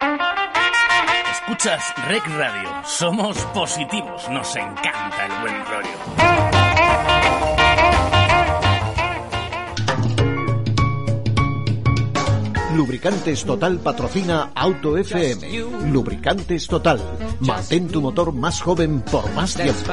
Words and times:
Escuchas 0.00 1.94
Rec 2.08 2.26
Radio. 2.36 2.68
Somos 2.84 3.38
positivos. 3.54 4.28
Nos 4.30 4.56
encanta 4.56 5.26
el 5.26 5.40
buen 5.40 5.64
rollo. 5.64 5.88
Lubricantes 12.76 13.44
Total 13.44 13.78
patrocina 13.78 14.50
Auto 14.54 14.98
FM. 14.98 15.90
Lubricantes 15.90 16.66
Total. 16.66 17.00
Mantén 17.40 17.88
tu 17.88 18.02
motor 18.02 18.32
más 18.32 18.60
joven 18.60 19.00
por 19.00 19.32
más 19.32 19.54
tiempo. 19.54 19.92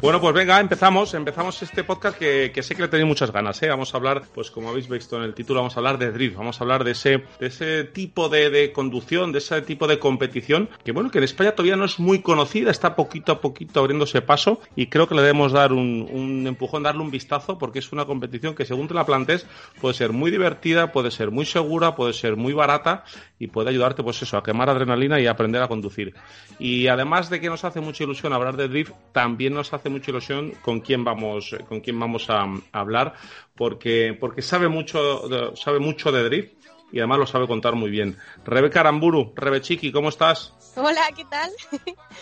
Bueno, 0.00 0.20
pues 0.20 0.32
venga, 0.32 0.60
empezamos. 0.60 1.12
Empezamos 1.14 1.60
este 1.60 1.82
podcast 1.82 2.16
que, 2.16 2.62
sé 2.62 2.76
que 2.76 2.82
le 2.82 2.88
tenéis 2.88 3.08
muchas 3.08 3.32
ganas. 3.32 3.60
¿eh? 3.64 3.68
Vamos 3.68 3.92
a 3.92 3.96
hablar, 3.96 4.22
pues 4.32 4.48
como 4.48 4.68
habéis 4.68 4.88
visto 4.88 5.16
en 5.16 5.24
el 5.24 5.34
título, 5.34 5.58
vamos 5.58 5.76
a 5.76 5.80
hablar 5.80 5.98
de 5.98 6.12
drift. 6.12 6.36
Vamos 6.36 6.60
a 6.60 6.64
hablar 6.64 6.84
de 6.84 6.92
ese, 6.92 7.24
de 7.40 7.46
ese 7.48 7.82
tipo 7.82 8.28
de, 8.28 8.70
conducción, 8.72 9.32
de 9.32 9.38
ese 9.38 9.60
tipo 9.62 9.88
de 9.88 9.98
competición, 9.98 10.70
que 10.84 10.92
bueno, 10.92 11.10
que 11.10 11.18
en 11.18 11.24
España 11.24 11.50
todavía 11.50 11.74
no 11.74 11.84
es 11.84 11.98
muy 11.98 12.20
conocida, 12.22 12.70
está 12.70 12.94
poquito 12.94 13.32
a 13.32 13.40
poquito 13.40 13.80
abriéndose 13.80 14.22
paso 14.22 14.60
y 14.76 14.86
creo 14.86 15.08
que 15.08 15.16
le 15.16 15.22
debemos 15.22 15.50
dar 15.50 15.72
un, 15.72 16.08
un 16.12 16.46
empujón, 16.46 16.84
darle 16.84 17.02
un 17.02 17.10
vistazo, 17.10 17.58
porque 17.58 17.80
es 17.80 17.90
una 17.90 18.04
competición 18.04 18.54
que 18.54 18.64
según 18.64 18.86
te 18.86 18.94
la 18.94 19.04
plantes 19.04 19.48
puede 19.80 19.94
ser 19.94 20.12
muy 20.12 20.30
divertida, 20.30 20.92
puede 20.92 21.10
ser 21.10 21.32
muy 21.32 21.44
segura, 21.44 21.96
puede 21.96 22.12
ser 22.12 22.36
muy 22.36 22.52
barata 22.52 23.02
y 23.40 23.48
puede 23.48 23.70
ayudarte, 23.70 24.04
pues 24.04 24.22
eso, 24.22 24.36
a 24.36 24.44
quemar 24.44 24.70
adrenalina 24.70 25.18
y 25.18 25.26
aprender 25.26 25.60
a 25.60 25.66
conducir. 25.66 26.14
Y 26.60 26.86
además 26.86 27.30
de 27.30 27.40
que 27.40 27.48
nos 27.48 27.64
hace 27.64 27.80
mucha 27.80 28.04
ilusión 28.04 28.32
hablar 28.32 28.56
de 28.56 28.68
drift, 28.68 28.92
también 29.12 29.54
nos 29.54 29.72
hace 29.72 29.87
mucha 29.90 30.10
ilusión 30.10 30.52
con 30.62 30.80
quién 30.80 31.04
vamos, 31.04 31.54
con 31.68 31.80
quién 31.80 31.98
vamos 31.98 32.28
a, 32.30 32.46
hablar, 32.72 33.14
porque, 33.54 34.16
porque 34.18 34.42
sabe 34.42 34.68
mucho, 34.68 35.28
de, 35.28 35.56
sabe 35.56 35.78
mucho 35.78 36.12
de 36.12 36.24
drift 36.24 36.52
y 36.92 36.98
además 36.98 37.18
lo 37.18 37.26
sabe 37.26 37.46
contar 37.46 37.74
muy 37.74 37.90
bien. 37.90 38.16
Rebeca 38.44 38.80
Aramburu, 38.80 39.32
Rebe 39.36 39.60
Chiqui, 39.60 39.92
¿cómo 39.92 40.08
estás? 40.08 40.54
Hola, 40.76 41.02
¿qué 41.16 41.24
tal? 41.24 41.50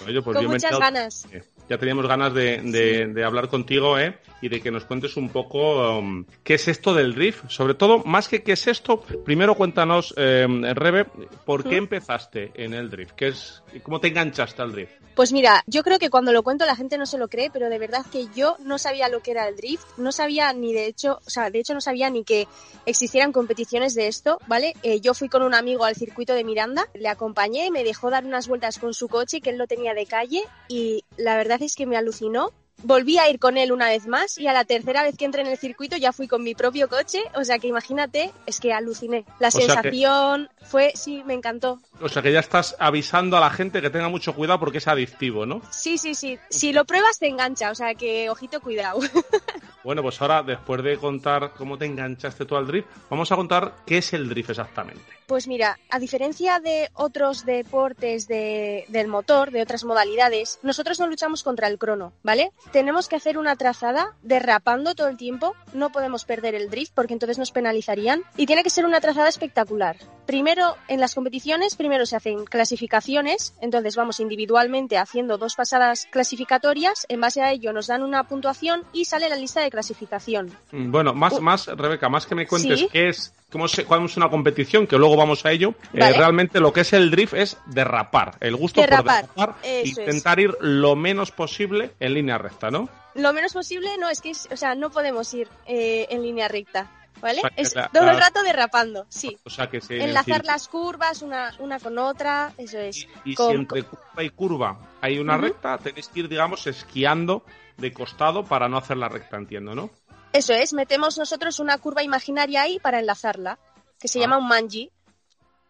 Oye, 0.06 0.22
pues 0.22 0.36
con 0.36 0.46
muchas 0.46 0.78
ganas. 0.78 1.28
Ya 1.68 1.78
teníamos 1.78 2.06
ganas 2.06 2.32
de, 2.32 2.60
de, 2.62 3.06
de, 3.06 3.24
hablar 3.24 3.48
contigo, 3.48 3.98
¿eh? 3.98 4.18
Y 4.40 4.48
de 4.48 4.60
que 4.60 4.70
nos 4.70 4.84
cuentes 4.84 5.16
un 5.16 5.30
poco 5.30 5.98
um, 5.98 6.24
qué 6.44 6.54
es 6.54 6.68
esto 6.68 6.94
del 6.94 7.14
drift. 7.14 7.48
Sobre 7.48 7.74
todo, 7.74 8.04
más 8.04 8.28
que 8.28 8.42
qué 8.42 8.52
es 8.52 8.66
esto, 8.66 9.00
primero 9.00 9.54
cuéntanos, 9.54 10.14
eh, 10.16 10.46
Rebe, 10.74 11.06
¿por 11.44 11.64
qué 11.64 11.76
empezaste 11.76 12.52
en 12.54 12.74
el 12.74 12.90
drift? 12.90 13.12
¿Qué 13.16 13.28
es, 13.28 13.62
¿Cómo 13.82 14.00
te 14.00 14.08
enganchaste 14.08 14.62
al 14.62 14.72
drift? 14.72 15.06
Pues 15.16 15.32
mira, 15.32 15.64
yo 15.66 15.82
creo 15.82 15.98
que 15.98 16.10
cuando 16.10 16.30
lo 16.30 16.42
cuento 16.42 16.66
la 16.66 16.76
gente 16.76 16.98
no 16.98 17.06
se 17.06 17.16
lo 17.16 17.28
cree, 17.28 17.48
pero 17.50 17.70
de 17.70 17.78
verdad 17.78 18.04
que 18.12 18.26
yo 18.36 18.56
no 18.62 18.76
sabía 18.76 19.08
lo 19.08 19.20
que 19.22 19.30
era 19.30 19.48
el 19.48 19.56
drift, 19.56 19.86
no 19.96 20.12
sabía 20.12 20.52
ni 20.52 20.74
de 20.74 20.84
hecho, 20.84 21.20
o 21.26 21.30
sea, 21.30 21.48
de 21.48 21.58
hecho 21.58 21.72
no 21.72 21.80
sabía 21.80 22.10
ni 22.10 22.22
que 22.22 22.46
existieran 22.84 23.32
competiciones 23.32 23.94
de 23.94 24.08
esto, 24.08 24.38
¿vale? 24.46 24.74
Eh, 24.82 25.00
yo 25.00 25.14
fui 25.14 25.30
con 25.30 25.42
un 25.42 25.54
amigo 25.54 25.86
al 25.86 25.96
circuito 25.96 26.34
de 26.34 26.44
Miranda, 26.44 26.86
le 26.92 27.08
acompañé, 27.08 27.70
me 27.70 27.82
dejó 27.82 28.10
dar 28.10 28.26
unas 28.26 28.46
vueltas 28.46 28.78
con 28.78 28.92
su 28.92 29.08
coche, 29.08 29.40
que 29.40 29.48
él 29.48 29.56
lo 29.56 29.66
tenía 29.66 29.94
de 29.94 30.04
calle, 30.04 30.42
y 30.68 31.02
la 31.16 31.34
verdad 31.38 31.55
es 31.62 31.74
que 31.76 31.86
me 31.86 31.96
alucinó 31.96 32.52
volví 32.82 33.18
a 33.18 33.28
ir 33.28 33.38
con 33.38 33.56
él 33.56 33.72
una 33.72 33.88
vez 33.88 34.06
más 34.06 34.38
y 34.38 34.46
a 34.46 34.52
la 34.52 34.64
tercera 34.64 35.02
vez 35.02 35.16
que 35.16 35.24
entré 35.24 35.42
en 35.42 35.48
el 35.48 35.58
circuito 35.58 35.96
ya 35.96 36.12
fui 36.12 36.28
con 36.28 36.42
mi 36.42 36.54
propio 36.54 36.88
coche, 36.88 37.22
o 37.34 37.44
sea 37.44 37.58
que 37.58 37.68
imagínate, 37.68 38.32
es 38.46 38.60
que 38.60 38.72
aluciné. 38.72 39.24
La 39.38 39.48
o 39.48 39.50
sensación 39.50 40.48
que... 40.58 40.66
fue, 40.66 40.92
sí, 40.94 41.22
me 41.24 41.34
encantó. 41.34 41.80
O 42.00 42.08
sea 42.08 42.22
que 42.22 42.32
ya 42.32 42.40
estás 42.40 42.76
avisando 42.78 43.36
a 43.36 43.40
la 43.40 43.50
gente 43.50 43.80
que 43.80 43.90
tenga 43.90 44.08
mucho 44.08 44.34
cuidado 44.34 44.60
porque 44.60 44.78
es 44.78 44.88
adictivo, 44.88 45.46
¿no? 45.46 45.62
Sí, 45.70 45.98
sí, 45.98 46.14
sí. 46.14 46.38
Si 46.50 46.72
lo 46.72 46.84
pruebas 46.84 47.18
te 47.18 47.28
engancha, 47.28 47.70
o 47.70 47.74
sea 47.74 47.94
que 47.94 48.30
ojito 48.30 48.60
cuidado. 48.60 49.00
Bueno, 49.86 50.02
pues 50.02 50.20
ahora, 50.20 50.42
después 50.42 50.82
de 50.82 50.98
contar 50.98 51.52
cómo 51.56 51.78
te 51.78 51.86
enganchaste 51.86 52.44
tú 52.44 52.56
al 52.56 52.66
drift, 52.66 52.88
vamos 53.08 53.30
a 53.30 53.36
contar 53.36 53.72
qué 53.86 53.98
es 53.98 54.12
el 54.14 54.28
drift 54.28 54.50
exactamente. 54.50 55.00
Pues 55.28 55.46
mira, 55.46 55.78
a 55.90 56.00
diferencia 56.00 56.58
de 56.58 56.90
otros 56.92 57.46
deportes 57.46 58.26
de, 58.26 58.84
del 58.88 59.06
motor, 59.06 59.52
de 59.52 59.62
otras 59.62 59.84
modalidades, 59.84 60.58
nosotros 60.64 60.98
no 60.98 61.06
luchamos 61.06 61.44
contra 61.44 61.68
el 61.68 61.78
crono, 61.78 62.12
¿vale? 62.24 62.50
Tenemos 62.72 63.08
que 63.08 63.16
hacer 63.16 63.38
una 63.38 63.56
trazada 63.56 64.14
derrapando 64.22 64.94
todo 64.94 65.08
el 65.08 65.16
tiempo, 65.16 65.54
no 65.72 65.90
podemos 65.90 66.24
perder 66.24 66.54
el 66.54 66.68
drift 66.70 66.92
porque 66.94 67.12
entonces 67.12 67.38
nos 67.38 67.50
penalizarían 67.50 68.22
y 68.36 68.46
tiene 68.46 68.62
que 68.62 68.70
ser 68.70 68.84
una 68.84 69.00
trazada 69.00 69.28
espectacular. 69.28 69.96
Primero, 70.26 70.76
en 70.88 71.00
las 71.00 71.14
competiciones, 71.14 71.76
primero 71.76 72.04
se 72.04 72.16
hacen 72.16 72.44
clasificaciones, 72.44 73.54
entonces 73.60 73.96
vamos 73.96 74.20
individualmente 74.20 74.98
haciendo 74.98 75.38
dos 75.38 75.54
pasadas 75.54 76.06
clasificatorias, 76.10 77.06
en 77.08 77.20
base 77.20 77.42
a 77.42 77.52
ello 77.52 77.72
nos 77.72 77.86
dan 77.86 78.02
una 78.02 78.24
puntuación 78.24 78.82
y 78.92 79.04
sale 79.04 79.28
la 79.28 79.36
lista 79.36 79.60
de 79.60 79.70
clasificación. 79.70 80.52
Bueno, 80.72 81.14
más, 81.14 81.40
más, 81.40 81.66
Rebeca, 81.66 82.08
más 82.08 82.26
que 82.26 82.34
me 82.34 82.46
cuentes 82.46 82.80
¿Sí? 82.80 82.88
qué 82.90 83.08
es, 83.08 83.32
cuál 83.50 84.04
es 84.04 84.16
una 84.16 84.28
competición, 84.28 84.86
que 84.86 84.98
luego 84.98 85.16
vamos 85.16 85.44
a 85.46 85.52
ello, 85.52 85.74
vale. 85.92 86.14
eh, 86.14 86.18
realmente 86.18 86.60
lo 86.60 86.72
que 86.72 86.80
es 86.80 86.92
el 86.92 87.10
drift 87.10 87.34
es 87.34 87.58
derrapar, 87.66 88.36
el 88.40 88.56
gusto 88.56 88.80
derrapar, 88.80 89.26
por 89.28 89.36
derrapar 89.36 89.84
intentar 89.84 90.38
es. 90.38 90.46
ir 90.46 90.56
lo 90.60 90.96
menos 90.96 91.30
posible 91.30 91.92
en 92.00 92.14
línea 92.14 92.38
recta, 92.38 92.70
¿no? 92.70 92.88
Lo 93.14 93.32
menos 93.32 93.52
posible, 93.52 93.88
no, 93.98 94.10
es 94.10 94.20
que, 94.20 94.30
es, 94.30 94.48
o 94.50 94.56
sea, 94.56 94.74
no 94.74 94.90
podemos 94.90 95.32
ir 95.32 95.48
eh, 95.66 96.06
en 96.10 96.22
línea 96.22 96.48
recta. 96.48 96.90
¿Vale? 97.18 97.38
O 97.38 97.40
sea, 97.40 97.52
es 97.56 97.74
la, 97.74 97.88
todo 97.88 98.10
el 98.10 98.18
rato 98.18 98.42
derrapando, 98.42 99.06
sí. 99.08 99.38
O 99.42 99.48
sea 99.48 99.70
que 99.70 99.80
se, 99.80 100.04
Enlazar 100.04 100.42
decir... 100.42 100.44
las 100.44 100.68
curvas 100.68 101.22
una, 101.22 101.50
una 101.60 101.80
con 101.80 101.96
otra, 101.96 102.52
eso 102.58 102.78
es. 102.78 103.08
Y, 103.24 103.32
y 103.32 103.34
con... 103.34 103.52
si 103.52 103.56
entre 103.56 103.82
curva 103.84 104.22
y 104.22 104.28
curva 104.28 104.78
hay 105.00 105.18
una 105.18 105.36
uh 105.36 105.38
-huh. 105.38 105.42
recta, 105.44 105.78
tenéis 105.78 106.08
que 106.08 106.20
ir, 106.20 106.28
digamos, 106.28 106.66
esquiando 106.66 107.42
de 107.78 107.90
costado 107.94 108.44
para 108.44 108.68
no 108.68 108.76
hacer 108.76 108.98
la 108.98 109.08
recta, 109.08 109.38
entiendo, 109.38 109.74
¿no? 109.74 109.88
Eso 110.36 110.52
es, 110.52 110.74
metemos 110.74 111.16
nosotros 111.16 111.60
una 111.60 111.78
curva 111.78 112.02
imaginaria 112.02 112.60
ahí 112.60 112.78
para 112.78 113.00
enlazarla, 113.00 113.58
que 113.98 114.06
se 114.06 114.18
ah. 114.18 114.20
llama 114.20 114.36
un 114.36 114.46
manji. 114.46 114.92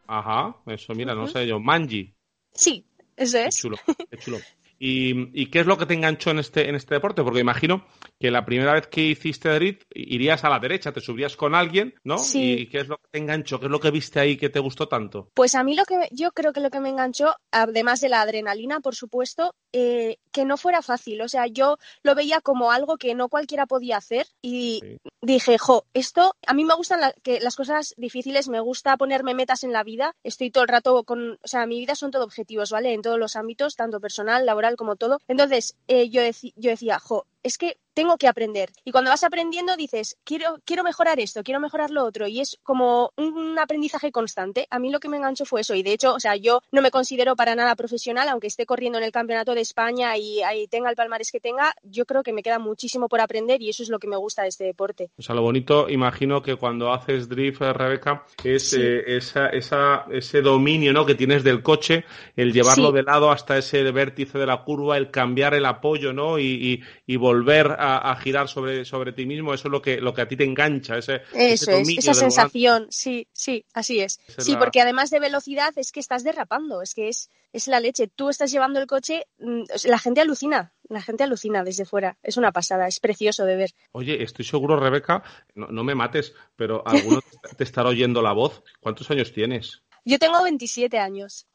Ajá, 0.08 0.56
eso, 0.66 0.92
mira, 0.92 1.14
uh 1.14 1.18
-huh. 1.18 1.20
no 1.20 1.28
sé 1.28 1.46
yo, 1.46 1.60
manji. 1.60 2.16
Sí, 2.52 2.84
eso 3.16 3.38
es. 3.38 3.54
Qué 3.54 3.60
chulo, 3.62 3.76
qué 4.10 4.18
chulo. 4.18 4.38
¿Y, 4.78 5.40
¿Y, 5.40 5.46
qué 5.50 5.60
es 5.60 5.66
lo 5.66 5.78
que 5.78 5.86
te 5.86 5.94
enganchó 5.94 6.30
en 6.30 6.38
este, 6.38 6.68
en 6.68 6.74
este 6.74 6.94
deporte? 6.94 7.22
Porque 7.22 7.40
imagino 7.40 7.86
que 8.18 8.30
la 8.30 8.44
primera 8.44 8.72
vez 8.74 8.86
que 8.88 9.02
hiciste 9.02 9.48
drift 9.50 9.82
irías 9.94 10.44
a 10.44 10.50
la 10.50 10.58
derecha, 10.58 10.92
te 10.92 11.00
subías 11.00 11.36
con 11.36 11.54
alguien, 11.54 11.94
¿no? 12.04 12.18
Sí. 12.18 12.52
¿Y 12.60 12.66
qué 12.68 12.80
es 12.80 12.88
lo 12.88 12.98
que 12.98 13.08
te 13.10 13.18
enganchó? 13.18 13.58
¿Qué 13.58 13.66
es 13.66 13.72
lo 13.72 13.80
que 13.80 13.90
viste 13.90 14.20
ahí 14.20 14.36
que 14.36 14.48
te 14.48 14.60
gustó 14.60 14.88
tanto? 14.88 15.30
Pues 15.34 15.54
a 15.54 15.62
mí 15.62 15.74
lo 15.74 15.84
que 15.84 16.08
yo 16.10 16.32
creo 16.32 16.52
que 16.52 16.60
lo 16.60 16.70
que 16.70 16.80
me 16.80 16.90
enganchó, 16.90 17.34
además 17.50 18.00
de 18.00 18.08
la 18.08 18.20
adrenalina, 18.20 18.80
por 18.80 18.94
supuesto, 18.94 19.54
eh, 19.72 20.18
que 20.32 20.44
no 20.44 20.56
fuera 20.56 20.82
fácil. 20.82 21.22
O 21.22 21.28
sea, 21.28 21.46
yo 21.46 21.78
lo 22.02 22.14
veía 22.14 22.40
como 22.40 22.70
algo 22.70 22.96
que 22.96 23.14
no 23.14 23.28
cualquiera 23.28 23.66
podía 23.66 23.96
hacer 23.96 24.26
y 24.42 24.80
sí. 24.82 24.98
dije, 25.22 25.58
jo, 25.58 25.86
esto, 25.94 26.34
a 26.46 26.54
mí 26.54 26.64
me 26.64 26.74
gustan 26.74 27.00
la, 27.00 27.12
que 27.22 27.40
las 27.40 27.56
cosas 27.56 27.94
difíciles, 27.96 28.48
me 28.48 28.60
gusta 28.60 28.96
ponerme 28.96 29.34
metas 29.34 29.64
en 29.64 29.72
la 29.72 29.84
vida. 29.84 30.14
Estoy 30.22 30.50
todo 30.50 30.64
el 30.64 30.68
rato 30.68 31.04
con, 31.04 31.38
o 31.42 31.48
sea, 31.48 31.66
mi 31.66 31.78
vida 31.78 31.94
son 31.94 32.10
todo 32.10 32.24
objetivos, 32.24 32.70
¿vale? 32.70 32.92
En 32.92 33.02
todos 33.02 33.18
los 33.18 33.36
ámbitos, 33.36 33.76
tanto 33.76 34.00
personal, 34.00 34.44
laboral, 34.44 34.65
como 34.74 34.96
todo. 34.96 35.20
Entonces, 35.28 35.76
eh, 35.86 36.10
yo, 36.10 36.22
dec 36.22 36.34
yo 36.56 36.70
decía, 36.70 36.98
jo, 36.98 37.26
es 37.46 37.58
que 37.58 37.78
tengo 37.94 38.18
que 38.18 38.28
aprender. 38.28 38.70
Y 38.84 38.90
cuando 38.90 39.10
vas 39.10 39.24
aprendiendo 39.24 39.74
dices, 39.76 40.18
quiero, 40.24 40.58
quiero 40.66 40.82
mejorar 40.82 41.18
esto, 41.18 41.42
quiero 41.42 41.60
mejorar 41.60 41.90
lo 41.90 42.04
otro. 42.04 42.26
Y 42.26 42.40
es 42.40 42.58
como 42.62 43.12
un 43.16 43.58
aprendizaje 43.58 44.12
constante. 44.12 44.66
A 44.68 44.78
mí 44.78 44.90
lo 44.90 45.00
que 45.00 45.08
me 45.08 45.16
enganchó 45.16 45.46
fue 45.46 45.62
eso. 45.62 45.74
Y 45.74 45.82
de 45.82 45.92
hecho, 45.92 46.12
o 46.12 46.20
sea, 46.20 46.36
yo 46.36 46.60
no 46.72 46.82
me 46.82 46.90
considero 46.90 47.36
para 47.36 47.54
nada 47.54 47.74
profesional, 47.74 48.28
aunque 48.28 48.48
esté 48.48 48.66
corriendo 48.66 48.98
en 48.98 49.04
el 49.04 49.12
Campeonato 49.12 49.54
de 49.54 49.62
España 49.62 50.14
y 50.18 50.42
ahí 50.42 50.66
tenga 50.66 50.90
el 50.90 50.96
palmarés 50.96 51.30
que 51.30 51.40
tenga, 51.40 51.72
yo 51.84 52.04
creo 52.04 52.22
que 52.22 52.34
me 52.34 52.42
queda 52.42 52.58
muchísimo 52.58 53.08
por 53.08 53.20
aprender 53.20 53.62
y 53.62 53.70
eso 53.70 53.82
es 53.82 53.88
lo 53.88 53.98
que 53.98 54.08
me 54.08 54.16
gusta 54.16 54.42
de 54.42 54.48
este 54.48 54.64
deporte. 54.64 55.10
O 55.16 55.22
sea, 55.22 55.34
lo 55.34 55.42
bonito, 55.42 55.88
imagino 55.88 56.42
que 56.42 56.56
cuando 56.56 56.92
haces 56.92 57.28
drift, 57.28 57.62
Rebeca, 57.62 58.26
es 58.44 58.70
sí. 58.70 58.82
eh, 58.82 59.16
esa, 59.16 59.46
esa, 59.48 60.04
ese 60.10 60.42
dominio 60.42 60.92
¿no? 60.92 61.06
que 61.06 61.14
tienes 61.14 61.44
del 61.44 61.62
coche, 61.62 62.04
el 62.34 62.52
llevarlo 62.52 62.88
sí. 62.88 62.96
de 62.96 63.02
lado 63.04 63.30
hasta 63.30 63.56
ese 63.56 63.90
vértice 63.90 64.36
de 64.36 64.46
la 64.46 64.64
curva, 64.64 64.98
el 64.98 65.10
cambiar 65.10 65.54
el 65.54 65.64
apoyo 65.64 66.12
¿no? 66.12 66.38
y, 66.38 66.44
y, 66.44 66.82
y 67.06 67.16
volver 67.16 67.35
volver 67.36 67.76
a, 67.78 68.16
girar 68.16 68.48
sobre, 68.48 68.84
sobre 68.84 69.12
ti 69.12 69.26
mismo, 69.26 69.52
eso 69.52 69.68
es 69.68 69.72
lo 69.72 69.82
que, 69.82 70.00
lo 70.00 70.14
que 70.14 70.22
a 70.22 70.28
ti 70.28 70.36
te 70.36 70.44
engancha, 70.44 70.96
ese, 70.96 71.22
eso 71.34 71.70
es, 71.70 71.88
esa 71.98 72.14
sensación, 72.14 72.86
sí, 72.90 73.28
sí, 73.32 73.64
así 73.74 74.00
es. 74.00 74.18
sí, 74.38 74.56
porque 74.56 74.80
además 74.80 75.10
de 75.10 75.20
velocidad 75.20 75.72
es 75.76 75.92
que 75.92 76.00
estás 76.00 76.24
derrapando, 76.24 76.82
es 76.82 76.94
que 76.94 77.08
es, 77.08 77.30
es 77.52 77.68
la 77.68 77.80
leche. 77.80 78.08
Tú 78.08 78.28
estás 78.28 78.50
llevando 78.50 78.80
el 78.80 78.86
coche, 78.86 79.26
mm, 79.38 79.62
la 79.84 79.98
gente 79.98 80.20
alucina, 80.20 80.72
la 80.88 81.02
gente 81.02 81.24
alucina 81.24 81.62
desde 81.62 81.84
fuera. 81.84 82.16
Es 82.22 82.36
una 82.36 82.52
pasada, 82.52 82.86
es 82.86 83.00
precioso 83.00 83.44
de 83.44 83.56
ver. 83.56 83.70
Oye, 83.92 84.22
estoy 84.22 84.44
seguro, 84.44 84.78
Rebeca, 84.78 85.22
no, 85.54 85.66
no 85.68 85.84
me 85.84 85.94
mates, 85.94 86.34
pero 86.56 86.82
alguno 86.86 87.20
te 87.56 87.64
estará 87.64 87.90
oyendo 87.90 88.22
la 88.22 88.32
voz. 88.32 88.62
¿Cuántos 88.80 89.10
años 89.10 89.32
tienes? 89.32 89.82
Yo 90.04 90.20
tengo 90.20 90.40
27 90.42 90.98
años 90.98 91.46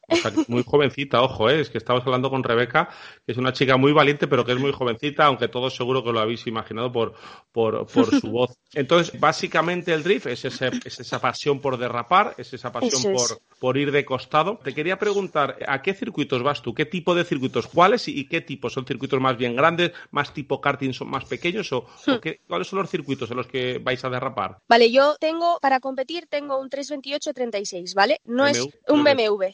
muy 0.48 0.64
jovencita, 0.64 1.22
ojo, 1.22 1.50
¿eh? 1.50 1.62
es 1.62 1.70
que 1.70 1.78
estamos 1.78 2.04
hablando 2.06 2.30
con 2.30 2.44
Rebeca, 2.44 2.90
que 3.26 3.32
es 3.32 3.38
una 3.38 3.54
chica 3.54 3.78
muy 3.78 3.92
valiente, 3.92 4.28
pero 4.28 4.46
que 4.46 4.52
es 4.54 4.60
muy 4.60 4.72
jovencita, 4.72 5.26
aunque 5.26 5.48
todos 5.48 5.76
seguro 5.76 6.04
que 6.04 6.12
lo 6.12 6.20
habéis 6.20 6.46
imaginado 6.48 6.92
por, 6.92 7.14
por, 7.52 7.88
su 8.20 8.28
voz. 8.32 8.58
Entonces, 8.74 9.20
básicamente 9.20 9.94
el 9.94 10.04
drift 10.04 10.28
es, 10.28 10.46
es 10.46 11.00
esa 11.00 11.22
pasión 11.22 11.60
por 11.60 11.78
derrapar, 11.78 12.36
es 12.38 12.54
esa 12.54 12.72
pasión 12.72 13.14
por, 13.14 13.42
por 13.60 13.78
ir 13.78 13.92
de 13.92 14.04
costado. 14.04 14.60
Te 14.64 14.74
quería 14.74 14.98
preguntar, 14.98 15.58
¿a 15.68 15.82
qué 15.82 15.94
circuitos 15.94 16.44
vas 16.44 16.62
tú? 16.62 16.74
¿Qué 16.74 16.86
tipo 16.86 17.14
de 17.16 17.24
circuitos? 17.24 17.68
¿Cuáles 17.68 18.08
y, 18.08 18.28
qué 18.28 18.42
tipo? 18.42 18.70
¿Son 18.70 18.86
circuitos 18.86 19.20
más 19.22 19.38
bien 19.38 19.56
grandes, 19.56 19.92
más 20.10 20.34
tipo 20.34 20.60
karting, 20.60 20.94
son 20.94 21.10
más 21.10 21.26
pequeños? 21.26 21.72
¿O, 21.72 21.86
hmm. 22.06 22.16
cuáles 22.48 22.68
son 22.68 22.80
los 22.80 22.90
circuitos 22.90 23.30
en 23.32 23.38
los 23.38 23.48
que 23.48 23.80
vais 23.80 24.04
a 24.04 24.10
derrapar? 24.10 24.58
Vale, 24.68 24.92
yo 24.92 25.16
tengo, 25.20 25.60
para 25.62 25.80
competir, 25.80 26.28
tengo 26.28 26.60
un 26.60 26.70
328-36, 26.70 27.94
¿vale? 27.94 28.20
No 28.26 28.48
es 28.48 28.68
un 28.88 29.04
BMW, 29.04 29.46